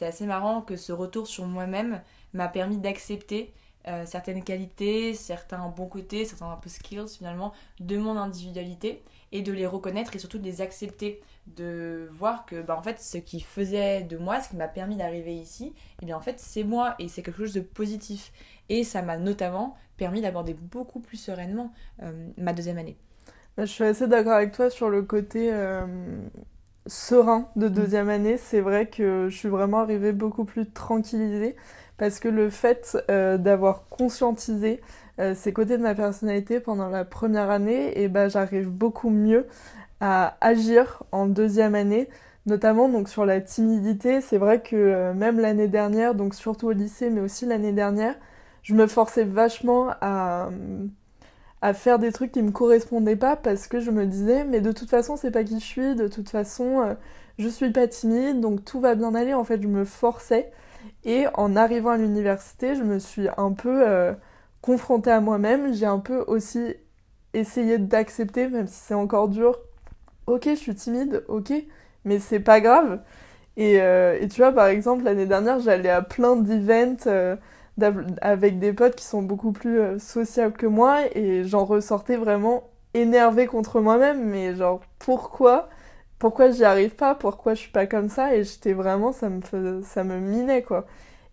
assez 0.01 0.25
marrant 0.25 0.61
que 0.61 0.75
ce 0.75 0.91
retour 0.91 1.27
sur 1.27 1.45
moi-même 1.45 2.01
m'a 2.33 2.47
permis 2.47 2.77
d'accepter 2.77 3.53
euh, 3.87 4.05
certaines 4.05 4.43
qualités, 4.43 5.13
certains 5.13 5.67
bons 5.69 5.87
côtés, 5.87 6.25
certains 6.25 6.51
un 6.51 6.57
peu 6.57 6.69
skills 6.69 7.07
finalement 7.07 7.53
de 7.79 7.97
mon 7.97 8.17
individualité 8.17 9.03
et 9.31 9.41
de 9.41 9.53
les 9.53 9.65
reconnaître 9.65 10.15
et 10.15 10.19
surtout 10.19 10.37
de 10.37 10.43
les 10.43 10.61
accepter 10.61 11.21
de 11.55 12.07
voir 12.11 12.45
que 12.45 12.61
bah, 12.61 12.75
en 12.77 12.83
fait 12.83 12.99
ce 12.99 13.17
qui 13.17 13.39
faisait 13.39 14.03
de 14.03 14.17
moi, 14.17 14.41
ce 14.41 14.49
qui 14.49 14.57
m'a 14.57 14.67
permis 14.67 14.97
d'arriver 14.97 15.33
ici, 15.33 15.73
et 16.01 16.05
bien 16.05 16.17
en 16.17 16.21
fait 16.21 16.39
c'est 16.39 16.63
moi 16.63 16.95
et 16.99 17.07
c'est 17.07 17.21
quelque 17.21 17.37
chose 17.37 17.53
de 17.53 17.61
positif. 17.61 18.31
Et 18.67 18.83
ça 18.83 19.01
m'a 19.01 19.17
notamment 19.17 19.75
permis 19.97 20.21
d'aborder 20.21 20.53
beaucoup 20.53 20.99
plus 20.99 21.17
sereinement 21.17 21.71
euh, 22.03 22.11
ma 22.37 22.53
deuxième 22.53 22.77
année. 22.77 22.97
Bah, 23.57 23.65
Je 23.65 23.71
suis 23.71 23.83
assez 23.83 24.07
d'accord 24.07 24.33
avec 24.33 24.51
toi 24.51 24.69
sur 24.69 24.89
le 24.89 25.03
côté 25.03 25.51
euh, 25.53 25.85
serein 26.85 27.49
de 27.55 27.67
deuxième 27.67 28.09
année. 28.09 28.37
C'est 28.37 28.61
vrai 28.61 28.87
que 28.87 29.27
je 29.29 29.35
suis 29.37 29.49
vraiment 29.49 29.79
arrivée 29.79 30.11
beaucoup 30.11 30.45
plus 30.45 30.69
tranquillisée 30.69 31.55
parce 31.99 32.19
que 32.19 32.29
le 32.29 32.49
fait 32.49 32.97
euh, 33.11 33.37
d'avoir 33.37 33.87
conscientisé 33.89 34.81
euh, 35.19 35.35
ces 35.35 35.51
côtés 35.53 35.77
de 35.77 35.83
ma 35.83 35.93
personnalité 35.93 36.61
pendant 36.61 36.87
la 36.89 37.05
première 37.05 37.51
année, 37.51 38.01
et 38.01 38.07
ben 38.07 38.29
j'arrive 38.29 38.69
beaucoup 38.69 39.09
mieux 39.09 39.45
à 39.99 40.37
agir 40.39 41.03
en 41.11 41.27
deuxième 41.27 41.75
année, 41.75 42.07
notamment 42.45 42.87
donc 42.87 43.09
sur 43.09 43.25
la 43.25 43.41
timidité. 43.41 44.21
C'est 44.21 44.37
vrai 44.37 44.61
que 44.61 44.75
euh, 44.75 45.13
même 45.13 45.39
l'année 45.39 45.67
dernière, 45.67 46.15
donc 46.15 46.33
surtout 46.33 46.67
au 46.67 46.71
lycée, 46.71 47.09
mais 47.09 47.21
aussi 47.21 47.45
l'année 47.45 47.73
dernière, 47.73 48.15
je 48.63 48.73
me 48.73 48.87
forçais 48.87 49.25
vachement 49.25 49.89
à 50.01 50.49
faire 51.73 51.99
des 51.99 52.11
trucs 52.11 52.31
qui 52.31 52.41
me 52.41 52.51
correspondaient 52.51 53.15
pas 53.15 53.35
parce 53.35 53.67
que 53.67 53.79
je 53.79 53.91
me 53.91 54.05
disais 54.05 54.43
mais 54.45 54.61
de 54.61 54.71
toute 54.71 54.89
façon 54.89 55.17
c'est 55.17 55.31
pas 55.31 55.43
qui 55.43 55.59
je 55.59 55.65
suis 55.65 55.95
de 55.95 56.07
toute 56.07 56.29
façon 56.29 56.95
je 57.37 57.47
suis 57.47 57.71
pas 57.71 57.87
timide 57.87 58.41
donc 58.41 58.63
tout 58.65 58.79
va 58.79 58.95
bien 58.95 59.15
aller 59.15 59.33
en 59.33 59.43
fait 59.43 59.61
je 59.61 59.67
me 59.67 59.85
forçais 59.85 60.51
et 61.05 61.25
en 61.35 61.55
arrivant 61.55 61.91
à 61.91 61.97
l'université 61.97 62.75
je 62.75 62.83
me 62.83 62.99
suis 62.99 63.27
un 63.37 63.53
peu 63.53 63.87
euh, 63.87 64.13
confrontée 64.61 65.11
à 65.11 65.21
moi-même. 65.21 65.73
J'ai 65.73 65.85
un 65.85 65.99
peu 65.99 66.23
aussi 66.27 66.75
essayé 67.33 67.77
d'accepter 67.77 68.47
même 68.47 68.67
si 68.67 68.75
c'est 68.75 68.93
encore 68.93 69.29
dur. 69.29 69.59
Ok 70.27 70.45
je 70.45 70.55
suis 70.55 70.75
timide 70.75 71.23
ok 71.27 71.53
mais 72.05 72.19
c'est 72.19 72.39
pas 72.39 72.61
grave. 72.61 73.01
Et, 73.57 73.81
euh, 73.81 74.17
et 74.21 74.27
tu 74.27 74.41
vois 74.41 74.51
par 74.53 74.67
exemple 74.67 75.03
l'année 75.03 75.25
dernière 75.25 75.59
j'allais 75.59 75.89
à 75.89 76.01
plein 76.01 76.35
d'events 76.37 76.95
euh, 77.07 77.35
avec 78.21 78.59
des 78.59 78.73
potes 78.73 78.95
qui 78.95 79.05
sont 79.05 79.21
beaucoup 79.21 79.51
plus 79.51 79.99
sociables 79.99 80.55
que 80.57 80.65
moi. 80.67 81.01
Et 81.15 81.43
j'en 81.45 81.65
ressortais 81.65 82.17
vraiment 82.17 82.63
énervée 82.93 83.47
contre 83.47 83.79
moi-même. 83.81 84.23
Mais 84.25 84.55
genre 84.55 84.81
pourquoi 84.99 85.69
pourquoi 86.19 86.51
j'y 86.51 86.63
arrive 86.65 86.95
pas 86.95 87.15
pourquoi 87.15 87.53
je 87.55 87.61
suis 87.61 87.71
pas 87.71 87.87
comme 87.87 88.09
ça 88.09 88.35
et 88.35 88.43
j'étais 88.43 88.73
vraiment 88.73 89.11
ça 89.13 89.29
me 89.29 89.41
fais- 89.41 89.81
ça 89.83 90.03
me 90.03 90.19
minait 90.19 90.63
quoi. 90.63 90.85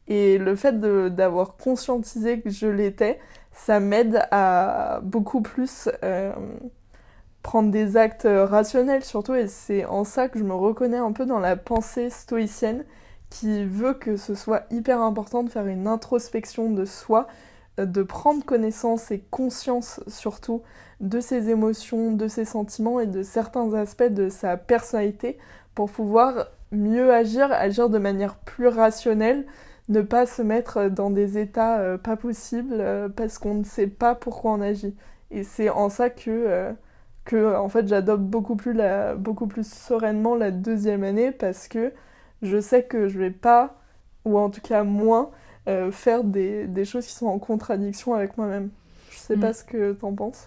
Et 0.08 0.38
le 0.38 0.56
fait 0.56 0.80
d'avoir 0.80 1.56
conscientisé 1.56 2.40
que 2.40 2.50
je 2.50 2.66
l'étais 2.68 3.20
ça 3.52 3.80
m'aide 3.80 4.26
à 4.32 5.00
beaucoup 5.04 5.42
plus 5.42 5.88
euh, 6.04 6.32
prendre 7.42 7.70
des 7.70 7.96
actes 7.96 8.26
rationnels 8.28 9.04
surtout 9.04 9.34
et 9.34 9.46
c'est 9.48 9.84
en 9.84 10.04
ça 10.04 10.28
que 10.28 10.38
je 10.38 10.44
me 10.44 10.54
reconnais 10.54 10.96
un 10.98 11.12
peu 11.12 11.26
dans 11.26 11.38
la 11.38 11.56
pensée 11.56 12.10
stoïcienne 12.10 12.84
qui 13.30 13.64
veut 13.64 13.94
que 13.94 14.16
ce 14.16 14.34
soit 14.34 14.64
hyper 14.70 15.00
important 15.00 15.42
de 15.42 15.50
faire 15.50 15.66
une 15.66 15.86
introspection 15.86 16.70
de 16.70 16.84
soi, 16.84 17.26
euh, 17.80 17.86
de 17.86 18.02
prendre 18.02 18.44
connaissance 18.44 19.10
et 19.10 19.20
conscience 19.30 20.00
surtout 20.08 20.62
de 21.00 21.20
ses 21.20 21.50
émotions, 21.50 22.12
de 22.12 22.28
ses 22.28 22.44
sentiments 22.44 23.00
et 23.00 23.06
de 23.06 23.22
certains 23.22 23.74
aspects 23.74 24.04
de 24.04 24.28
sa 24.28 24.56
personnalité 24.56 25.38
pour 25.74 25.90
pouvoir 25.90 26.46
mieux 26.72 27.12
agir, 27.12 27.52
agir 27.52 27.88
de 27.90 27.98
manière 27.98 28.36
plus 28.36 28.68
rationnelle, 28.68 29.46
ne 29.88 30.00
pas 30.00 30.26
se 30.26 30.42
mettre 30.42 30.88
dans 30.88 31.10
des 31.10 31.38
états 31.38 31.78
euh, 31.78 31.98
pas 31.98 32.16
possibles 32.16 32.74
euh, 32.80 33.08
parce 33.08 33.38
qu'on 33.38 33.54
ne 33.54 33.64
sait 33.64 33.86
pas 33.86 34.14
pourquoi 34.14 34.52
on 34.52 34.60
agit. 34.60 34.96
Et 35.30 35.44
c'est 35.44 35.68
en 35.68 35.88
ça 35.88 36.10
que, 36.10 36.30
euh, 36.30 36.72
que 37.24 37.56
en 37.56 37.68
fait, 37.68 37.86
j'adopte 37.86 38.22
beaucoup 38.22 38.56
plus, 38.56 38.72
la, 38.72 39.14
beaucoup 39.14 39.46
plus 39.46 39.70
sereinement 39.70 40.34
la 40.34 40.50
deuxième 40.50 41.04
année 41.04 41.30
parce 41.30 41.68
que 41.68 41.92
je 42.42 42.60
sais 42.60 42.82
que 42.82 43.08
je 43.08 43.18
vais 43.18 43.30
pas, 43.30 43.76
ou 44.24 44.38
en 44.38 44.50
tout 44.50 44.60
cas 44.60 44.82
moins, 44.82 45.30
faire 45.90 46.22
des, 46.22 46.68
des, 46.68 46.84
choses 46.84 47.06
qui 47.06 47.12
sont 47.12 47.26
en 47.26 47.40
contradiction 47.40 48.14
avec 48.14 48.38
moi-même. 48.38 48.70
Je 49.10 49.18
sais 49.18 49.36
pas 49.36 49.50
mm. 49.50 49.54
ce 49.54 49.64
que 49.64 49.92
t'en 49.94 50.14
penses. 50.14 50.46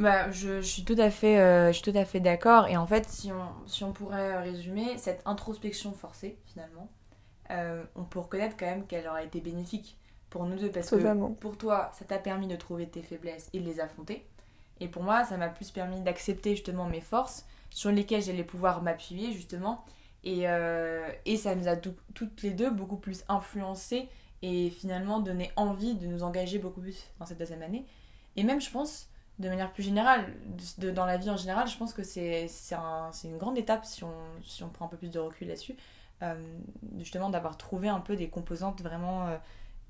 Bah, 0.00 0.30
je, 0.30 0.60
je, 0.60 0.66
suis 0.66 0.84
tout 0.84 0.96
à 0.98 1.10
fait, 1.10 1.36
je 1.68 1.72
suis 1.72 1.92
tout 1.92 1.98
à 1.98 2.04
fait 2.04 2.20
d'accord. 2.20 2.66
Et 2.66 2.76
en 2.76 2.86
fait, 2.86 3.08
si 3.08 3.30
on, 3.30 3.68
si 3.68 3.84
on 3.84 3.92
pourrait 3.92 4.40
résumer 4.42 4.98
cette 4.98 5.22
introspection 5.26 5.92
forcée, 5.92 6.38
finalement, 6.46 6.88
euh, 7.50 7.82
on 7.96 8.04
peut 8.04 8.20
reconnaître 8.20 8.56
quand 8.56 8.66
même 8.66 8.86
qu'elle 8.86 9.06
aura 9.08 9.24
été 9.24 9.40
bénéfique 9.40 9.96
pour 10.28 10.44
nous 10.44 10.56
deux 10.56 10.70
parce 10.70 10.90
que 10.90 11.32
pour 11.34 11.58
toi, 11.58 11.90
ça 11.92 12.04
t'a 12.04 12.18
permis 12.18 12.46
de 12.46 12.54
trouver 12.56 12.88
tes 12.88 13.02
faiblesses 13.02 13.50
et 13.52 13.60
de 13.60 13.64
les 13.64 13.80
affronter. 13.80 14.24
Et 14.78 14.88
pour 14.88 15.02
moi, 15.02 15.24
ça 15.24 15.36
m'a 15.36 15.48
plus 15.48 15.70
permis 15.70 16.00
d'accepter 16.00 16.50
justement 16.54 16.86
mes 16.86 17.00
forces 17.00 17.46
sur 17.70 17.90
lesquelles 17.90 18.22
j'allais 18.22 18.44
pouvoir 18.44 18.82
m'appuyer 18.82 19.32
justement. 19.32 19.84
Et, 20.22 20.48
euh, 20.48 21.08
et, 21.24 21.36
ça 21.36 21.54
nous 21.54 21.66
a 21.66 21.76
toutes 21.76 22.42
les 22.42 22.50
deux 22.50 22.70
beaucoup 22.70 22.96
plus 22.96 23.24
influencé 23.28 24.08
et 24.42 24.68
finalement 24.70 25.18
donné 25.18 25.50
envie 25.56 25.94
de 25.94 26.06
nous 26.06 26.22
engager 26.22 26.58
beaucoup 26.58 26.80
plus 26.80 27.06
dans 27.18 27.26
cette 27.26 27.38
deuxième 27.38 27.62
année. 27.62 27.86
Et 28.36 28.44
même, 28.44 28.60
je 28.60 28.70
pense, 28.70 29.08
de 29.40 29.48
manière 29.48 29.72
plus 29.72 29.82
générale, 29.82 30.26
dans 30.78 31.06
la 31.06 31.16
vie 31.16 31.30
en 31.30 31.36
général, 31.36 31.66
je 31.66 31.76
pense 31.76 31.94
que 31.94 32.02
c'est 32.02 32.46
un, 32.72 33.10
une 33.24 33.38
grande 33.38 33.56
étape 33.56 33.84
si 33.86 34.04
on, 34.04 34.12
si 34.44 34.62
on 34.62 34.68
prend 34.68 34.84
un 34.84 34.88
peu 34.88 34.98
plus 34.98 35.10
de 35.10 35.18
recul 35.18 35.48
là-dessus. 35.48 35.76
Euh, 36.22 36.34
justement 36.98 37.30
d'avoir 37.30 37.56
trouvé 37.56 37.88
un 37.88 38.00
peu 38.00 38.14
des 38.14 38.28
composantes 38.28 38.82
vraiment 38.82 39.26
euh, 39.28 39.38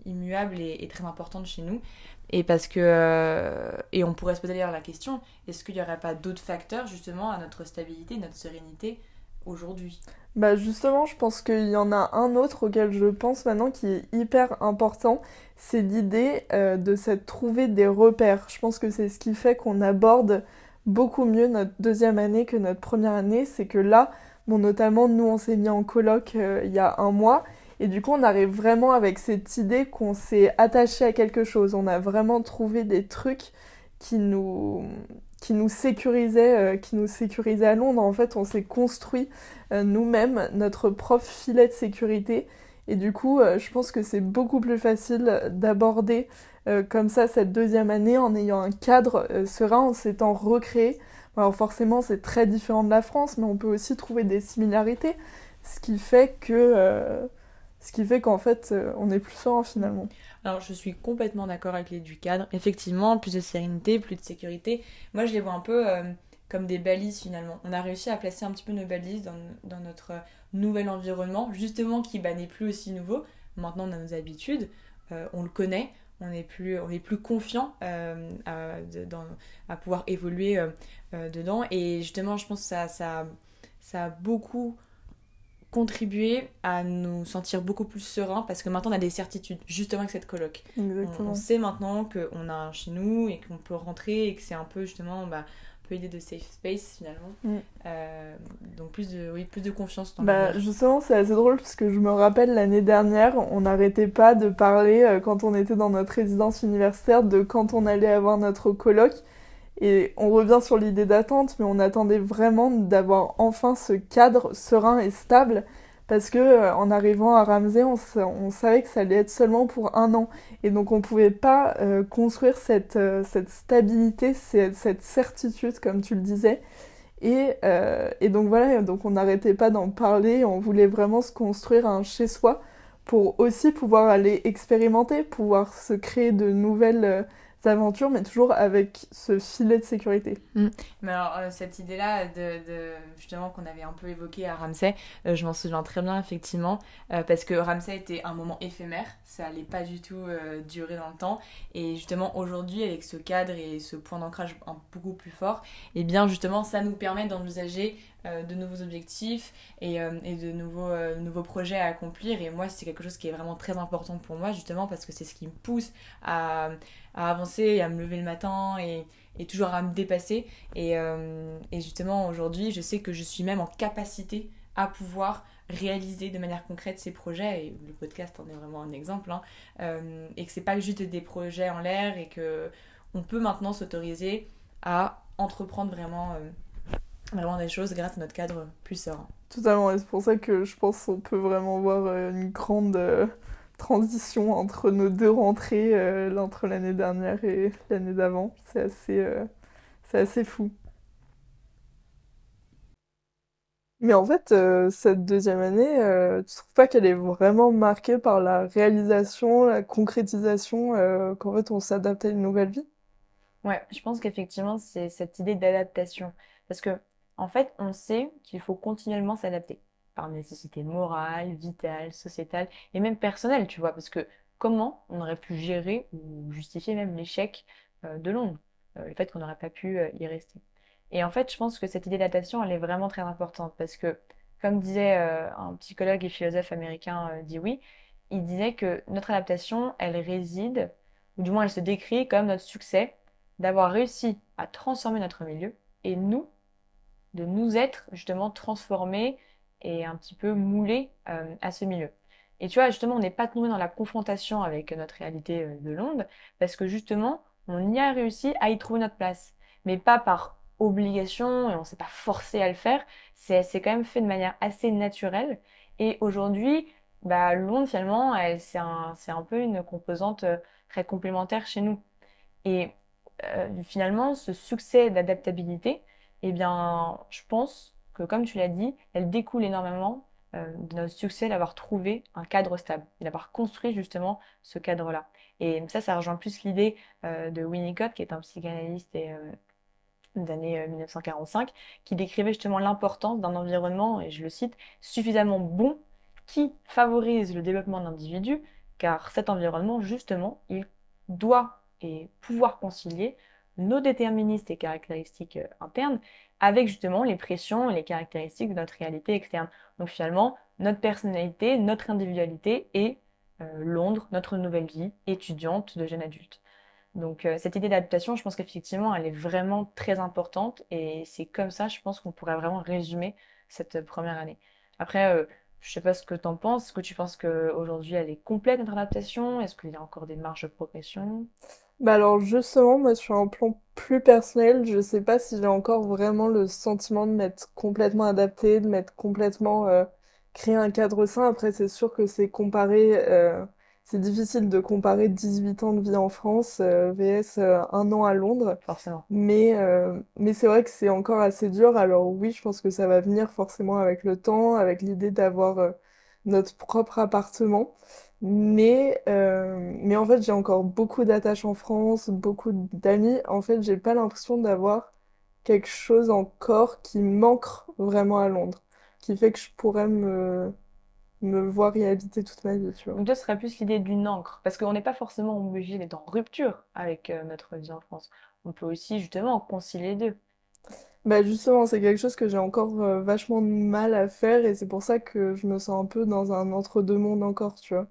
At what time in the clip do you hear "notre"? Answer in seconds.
7.39-7.65, 8.19-8.37, 21.49-21.73, 22.57-22.79, 40.53-40.91, 69.81-70.13, 105.91-106.13, 108.39-108.73, 188.21-188.33, 239.09-239.31, 242.47-242.63, 245.19-245.45, 254.93-255.15, 259.01-259.17, 280.97-281.13, 308.75-308.95, 310.79-311.01, 311.79-312.11, 314.33-314.57, 328.81-328.93, 356.47-356.77, 377.45-377.77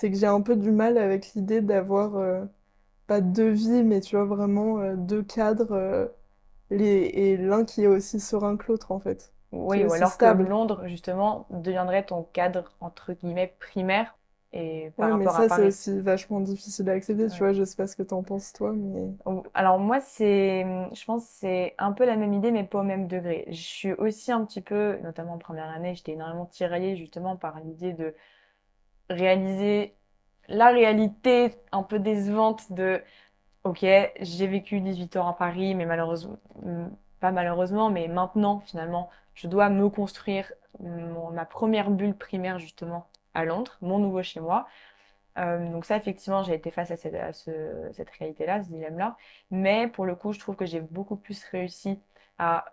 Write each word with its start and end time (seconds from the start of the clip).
C'est 0.00 0.10
que 0.10 0.16
j'ai 0.16 0.26
un 0.26 0.40
peu 0.40 0.56
du 0.56 0.70
mal 0.70 0.96
avec 0.96 1.34
l'idée 1.34 1.60
d'avoir 1.60 2.16
euh, 2.16 2.42
pas 3.06 3.20
deux 3.20 3.50
vies, 3.50 3.82
mais 3.82 4.00
tu 4.00 4.16
vois, 4.16 4.24
vraiment 4.24 4.94
deux 4.94 5.22
cadres 5.22 6.10
les... 6.70 7.02
et 7.02 7.36
l'un 7.36 7.66
qui 7.66 7.82
est 7.82 7.86
aussi 7.86 8.18
serein 8.18 8.56
que 8.56 8.68
l'autre, 8.68 8.92
en 8.92 8.98
fait. 8.98 9.34
Oui, 9.52 9.84
ou 9.84 9.92
alors 9.92 10.16
que 10.16 10.24
Londres, 10.24 10.84
justement, 10.86 11.46
deviendrait 11.50 12.06
ton 12.06 12.22
cadre, 12.22 12.72
entre 12.80 13.12
guillemets, 13.12 13.54
primaire. 13.60 14.16
Et 14.54 14.90
par 14.96 15.18
mais 15.18 15.26
ça, 15.26 15.50
c'est 15.50 15.66
aussi 15.66 16.00
vachement 16.00 16.40
difficile 16.40 16.88
à 16.88 16.94
accepter, 16.94 17.28
tu 17.28 17.38
vois. 17.38 17.52
Je 17.52 17.62
sais 17.62 17.76
pas 17.76 17.86
ce 17.86 17.94
que 17.94 18.02
t'en 18.02 18.22
penses, 18.22 18.54
toi, 18.54 18.72
mais... 18.72 19.10
Alors, 19.52 19.78
moi, 19.78 20.00
c'est... 20.00 20.64
Je 20.94 21.04
pense 21.04 21.26
que 21.26 21.30
c'est 21.40 21.74
un 21.76 21.92
peu 21.92 22.06
la 22.06 22.16
même 22.16 22.32
idée, 22.32 22.52
mais 22.52 22.64
pas 22.64 22.80
au 22.80 22.84
même 22.84 23.06
degré. 23.06 23.44
Je 23.48 23.60
suis 23.60 23.92
aussi 23.92 24.32
un 24.32 24.46
petit 24.46 24.62
peu, 24.62 24.96
notamment 25.02 25.34
en 25.34 25.38
première 25.38 25.68
année, 25.68 25.94
j'étais 25.94 26.12
énormément 26.12 26.46
tiraillée, 26.46 26.96
justement, 26.96 27.36
par 27.36 27.60
l'idée 27.60 27.92
de 27.92 28.14
réaliser 29.10 29.94
la 30.48 30.70
réalité 30.70 31.54
un 31.72 31.82
peu 31.82 31.98
décevante 31.98 32.72
de... 32.72 33.02
Ok, 33.64 33.84
j'ai 34.20 34.46
vécu 34.46 34.80
18 34.80 35.16
ans 35.16 35.28
à 35.28 35.34
Paris, 35.34 35.74
mais 35.74 35.86
malheureusement... 35.86 36.38
Pas 37.20 37.32
malheureusement, 37.32 37.90
mais 37.90 38.08
maintenant, 38.08 38.60
finalement 38.60 39.10
je 39.34 39.46
dois 39.46 39.68
me 39.70 39.88
construire 39.88 40.52
ma 40.80 41.44
première 41.44 41.90
bulle 41.90 42.14
primaire 42.14 42.58
justement 42.58 43.06
à 43.34 43.44
Londres, 43.44 43.78
mon 43.80 43.98
nouveau 43.98 44.22
chez 44.22 44.40
moi. 44.40 44.66
Euh, 45.38 45.70
donc 45.70 45.84
ça, 45.84 45.96
effectivement, 45.96 46.42
j'ai 46.42 46.54
été 46.54 46.70
face 46.70 46.90
à 46.90 46.96
cette, 46.96 47.16
cette 47.34 48.10
réalité-là, 48.18 48.62
ce 48.62 48.68
dilemme-là. 48.68 49.16
Mais 49.50 49.88
pour 49.88 50.04
le 50.04 50.14
coup, 50.14 50.32
je 50.32 50.38
trouve 50.38 50.56
que 50.56 50.66
j'ai 50.66 50.80
beaucoup 50.80 51.16
plus 51.16 51.42
réussi 51.44 52.00
à 52.38 52.66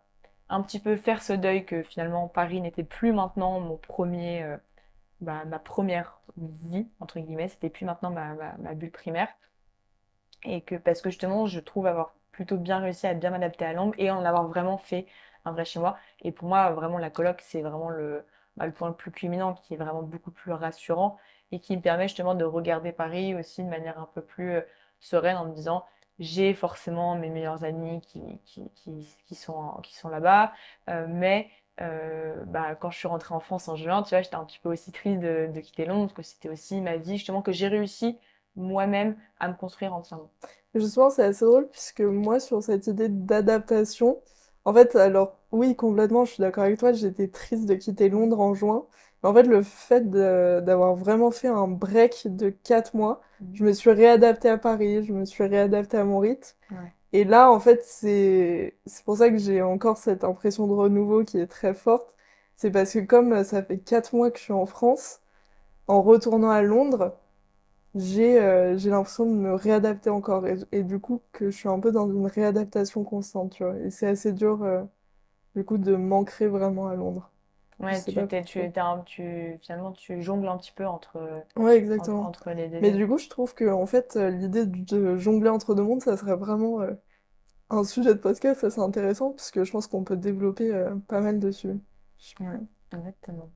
un 0.49 0.61
petit 0.61 0.79
peu 0.79 0.95
faire 0.95 1.21
ce 1.21 1.33
deuil 1.33 1.65
que 1.65 1.83
finalement 1.83 2.27
Paris 2.27 2.61
n'était 2.61 2.83
plus 2.83 3.13
maintenant 3.13 3.59
mon 3.59 3.77
premier, 3.77 4.43
euh, 4.43 4.57
bah, 5.21 5.45
ma 5.45 5.59
première 5.59 6.19
vie, 6.37 6.87
entre 6.99 7.19
guillemets, 7.19 7.49
c'était 7.49 7.69
plus 7.69 7.85
maintenant 7.85 8.11
ma, 8.11 8.33
ma, 8.35 8.73
bulle 8.73 8.91
primaire. 8.91 9.29
Et 10.43 10.61
que 10.61 10.75
parce 10.75 11.01
que 11.01 11.09
justement, 11.09 11.45
je 11.47 11.59
trouve 11.59 11.87
avoir 11.87 12.15
plutôt 12.31 12.57
bien 12.57 12.79
réussi 12.79 13.07
à 13.07 13.13
bien 13.13 13.31
m'adapter 13.31 13.65
à 13.65 13.73
Londres 13.73 13.95
et 13.97 14.11
en 14.11 14.23
avoir 14.23 14.47
vraiment 14.47 14.77
fait 14.77 15.07
un 15.45 15.51
vrai 15.51 15.65
chez 15.65 15.79
moi. 15.79 15.97
Et 16.21 16.31
pour 16.31 16.47
moi, 16.47 16.71
vraiment, 16.71 16.97
la 16.99 17.09
coloc, 17.09 17.41
c'est 17.41 17.61
vraiment 17.61 17.89
le, 17.89 18.23
bah, 18.57 18.65
le 18.65 18.73
point 18.73 18.89
le 18.89 18.95
plus 18.95 19.11
culminant, 19.11 19.55
qui 19.55 19.73
est 19.73 19.77
vraiment 19.77 20.03
beaucoup 20.03 20.31
plus 20.31 20.51
rassurant 20.51 21.17
et 21.51 21.59
qui 21.59 21.75
me 21.75 21.81
permet 21.81 22.07
justement 22.07 22.35
de 22.35 22.43
regarder 22.45 22.91
Paris 22.91 23.35
aussi 23.35 23.63
de 23.63 23.69
manière 23.69 23.99
un 23.99 24.09
peu 24.13 24.21
plus 24.21 24.51
euh, 24.51 24.61
sereine 24.99 25.37
en 25.37 25.45
me 25.45 25.53
disant 25.53 25.85
j'ai 26.19 26.53
forcément 26.53 27.15
mes 27.15 27.29
meilleurs 27.29 27.63
amis 27.63 28.01
qui, 28.01 28.21
qui, 28.45 28.71
qui, 29.25 29.35
sont, 29.35 29.79
qui 29.83 29.95
sont 29.95 30.09
là-bas, 30.09 30.51
euh, 30.89 31.05
mais 31.07 31.49
euh, 31.81 32.35
bah, 32.45 32.75
quand 32.75 32.89
je 32.91 32.97
suis 32.97 33.07
rentrée 33.07 33.33
en 33.35 33.39
France 33.39 33.67
en 33.67 33.75
juin, 33.75 34.03
tu 34.03 34.09
vois, 34.09 34.21
j'étais 34.21 34.35
un 34.35 34.45
petit 34.45 34.59
peu 34.59 34.69
aussi 34.69 34.91
triste 34.91 35.19
de, 35.19 35.49
de 35.53 35.59
quitter 35.59 35.85
Londres, 35.85 36.11
parce 36.15 36.29
que 36.29 36.33
c'était 36.35 36.49
aussi 36.49 36.81
ma 36.81 36.97
vie, 36.97 37.17
justement, 37.17 37.41
que 37.41 37.51
j'ai 37.51 37.67
réussi 37.67 38.17
moi-même 38.55 39.15
à 39.39 39.47
me 39.49 39.53
construire 39.53 39.93
entièrement. 39.93 40.31
Justement, 40.75 41.09
c'est 41.09 41.23
assez 41.23 41.45
drôle, 41.45 41.69
puisque 41.69 42.01
moi, 42.01 42.39
sur 42.39 42.61
cette 42.63 42.87
idée 42.87 43.09
d'adaptation, 43.09 44.19
en 44.65 44.73
fait, 44.73 44.95
alors 44.95 45.37
oui, 45.51 45.75
complètement, 45.75 46.25
je 46.25 46.33
suis 46.33 46.41
d'accord 46.41 46.65
avec 46.65 46.79
toi, 46.79 46.91
j'étais 46.93 47.27
triste 47.29 47.65
de 47.67 47.75
quitter 47.75 48.09
Londres 48.09 48.39
en 48.39 48.53
juin. 48.53 48.85
Mais 49.23 49.29
en 49.29 49.33
fait, 49.33 49.43
le 49.43 49.63
fait 49.63 50.09
d'avoir 50.09 50.95
vraiment 50.95 51.31
fait 51.31 51.47
un 51.47 51.67
break 51.67 52.27
de 52.35 52.49
4 52.49 52.95
mois, 52.95 53.21
je 53.53 53.63
me 53.63 53.71
suis 53.73 53.91
réadaptée 53.91 54.49
à 54.49 54.57
Paris, 54.57 55.03
je 55.03 55.13
me 55.13 55.25
suis 55.25 55.43
réadaptée 55.45 55.97
à 55.97 56.03
mon 56.03 56.19
rythme. 56.19 56.55
Et 57.13 57.23
là, 57.23 57.51
en 57.51 57.59
fait, 57.59 57.83
c'est 57.83 58.77
c'est 58.85 59.03
pour 59.05 59.17
ça 59.17 59.29
que 59.29 59.37
j'ai 59.37 59.61
encore 59.61 59.97
cette 59.97 60.23
impression 60.23 60.67
de 60.67 60.73
renouveau 60.73 61.23
qui 61.23 61.39
est 61.39 61.47
très 61.47 61.73
forte. 61.73 62.13
C'est 62.55 62.71
parce 62.71 62.93
que 62.93 62.99
comme 62.99 63.43
ça 63.43 63.63
fait 63.63 63.79
4 63.79 64.15
mois 64.15 64.31
que 64.31 64.37
je 64.39 64.43
suis 64.43 64.53
en 64.53 64.65
France, 64.65 65.21
en 65.87 66.01
retournant 66.01 66.49
à 66.51 66.61
Londres, 66.63 67.17
j'ai 67.95 68.39
euh, 68.41 68.77
j'ai 68.77 68.89
l'impression 68.91 69.25
de 69.25 69.31
me 69.31 69.55
réadapter 69.55 70.09
encore. 70.09 70.45
Et, 70.71 70.83
du 70.83 70.99
coup 70.99 71.21
que 71.33 71.51
je 71.51 71.57
suis 71.57 71.69
un 71.69 71.79
peu 71.79 71.91
dans 71.91 72.09
une 72.11 72.27
réadaptation 72.27 73.03
constante 73.03 73.53
tu 73.53 73.63
vois. 73.63 73.77
Et 73.79 73.91
c'est 73.91 74.07
assez 74.07 74.33
dur 74.33 74.63
euh, 74.63 74.83
du 75.55 75.65
coup 75.65 75.77
de 75.77 75.95
m'ancrer 75.95 76.47
vraiment 76.47 76.87
à 76.87 76.95
Londres 76.95 77.31
ouais 77.79 78.01
tu, 78.03 78.13
t'es, 78.27 78.43
tu, 78.43 78.71
tu 79.05 79.57
finalement 79.61 79.91
tu 79.91 80.21
jongles 80.21 80.47
un 80.47 80.57
petit 80.57 80.71
peu 80.71 80.85
entre 80.85 81.43
ouais 81.55 81.77
exactement 81.77 82.27
entre, 82.27 82.51
les 82.51 82.69
deux 82.69 82.79
mais 82.79 82.91
du 82.91 83.07
coup 83.07 83.17
je 83.17 83.29
trouve 83.29 83.53
que 83.53 83.69
en 83.69 83.85
fait 83.85 84.15
euh, 84.15 84.29
l'idée 84.29 84.65
de 84.65 85.15
jongler 85.17 85.49
entre 85.49 85.75
deux 85.75 85.83
mondes 85.83 86.01
ça 86.01 86.17
serait 86.17 86.35
vraiment 86.35 86.79
un 87.69 87.83
sujet 87.83 88.15
de 88.15 88.19
podcast 88.19 88.63
assez 88.63 88.79
intéressant 88.79 89.31
parce 89.31 89.51
que 89.51 89.63
je 89.63 89.71
pense 89.71 89.87
qu'on 89.87 90.03
peut 90.03 90.17
développer 90.17 90.71
pas 91.07 91.21
mal 91.21 91.39
dessus 91.39 91.75
ouais. 92.39 92.59
Exactement. 92.93 93.51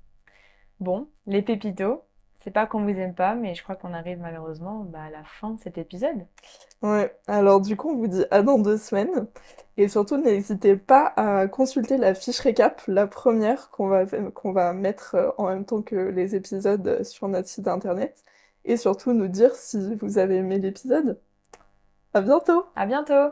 Bon, 0.79 1.07
les 1.25 1.41
pépitos, 1.41 2.03
c'est 2.43 2.51
pas 2.51 2.65
qu'on 2.65 2.83
vous 2.83 2.97
aime 2.97 3.13
pas, 3.13 3.35
mais 3.35 3.53
je 3.53 3.63
crois 3.63 3.75
qu'on 3.75 3.93
arrive 3.93 4.19
malheureusement 4.19 4.79
bah, 4.79 5.03
à 5.07 5.09
la 5.09 5.23
fin 5.23 5.51
de 5.51 5.59
cet 5.59 5.77
épisode. 5.77 6.25
Ouais, 6.81 7.15
alors 7.27 7.61
du 7.61 7.77
coup, 7.77 7.91
on 7.91 7.97
vous 7.97 8.07
dit 8.07 8.25
à 8.31 8.41
dans 8.41 8.57
deux 8.57 8.77
semaines. 8.77 9.27
Et 9.77 9.87
surtout, 9.87 10.17
n'hésitez 10.17 10.75
pas 10.75 11.13
à 11.15 11.47
consulter 11.47 11.97
la 11.97 12.13
fiche 12.13 12.39
récap, 12.39 12.81
la 12.87 13.07
première 13.07 13.69
qu'on 13.69 13.87
va, 13.87 14.05
qu'on 14.05 14.51
va 14.51 14.73
mettre 14.73 15.15
euh, 15.15 15.29
en 15.37 15.47
même 15.47 15.65
temps 15.65 15.81
que 15.81 15.95
les 15.95 16.35
épisodes 16.35 16.87
euh, 16.87 17.03
sur 17.03 17.27
notre 17.27 17.47
site 17.47 17.67
internet. 17.67 18.23
Et 18.65 18.77
surtout, 18.77 19.13
nous 19.13 19.27
dire 19.27 19.55
si 19.55 19.95
vous 19.95 20.17
avez 20.17 20.37
aimé 20.37 20.59
l'épisode. 20.59 21.19
À 22.13 22.21
bientôt! 22.21 22.65
À 22.75 22.85
bientôt! 22.85 23.31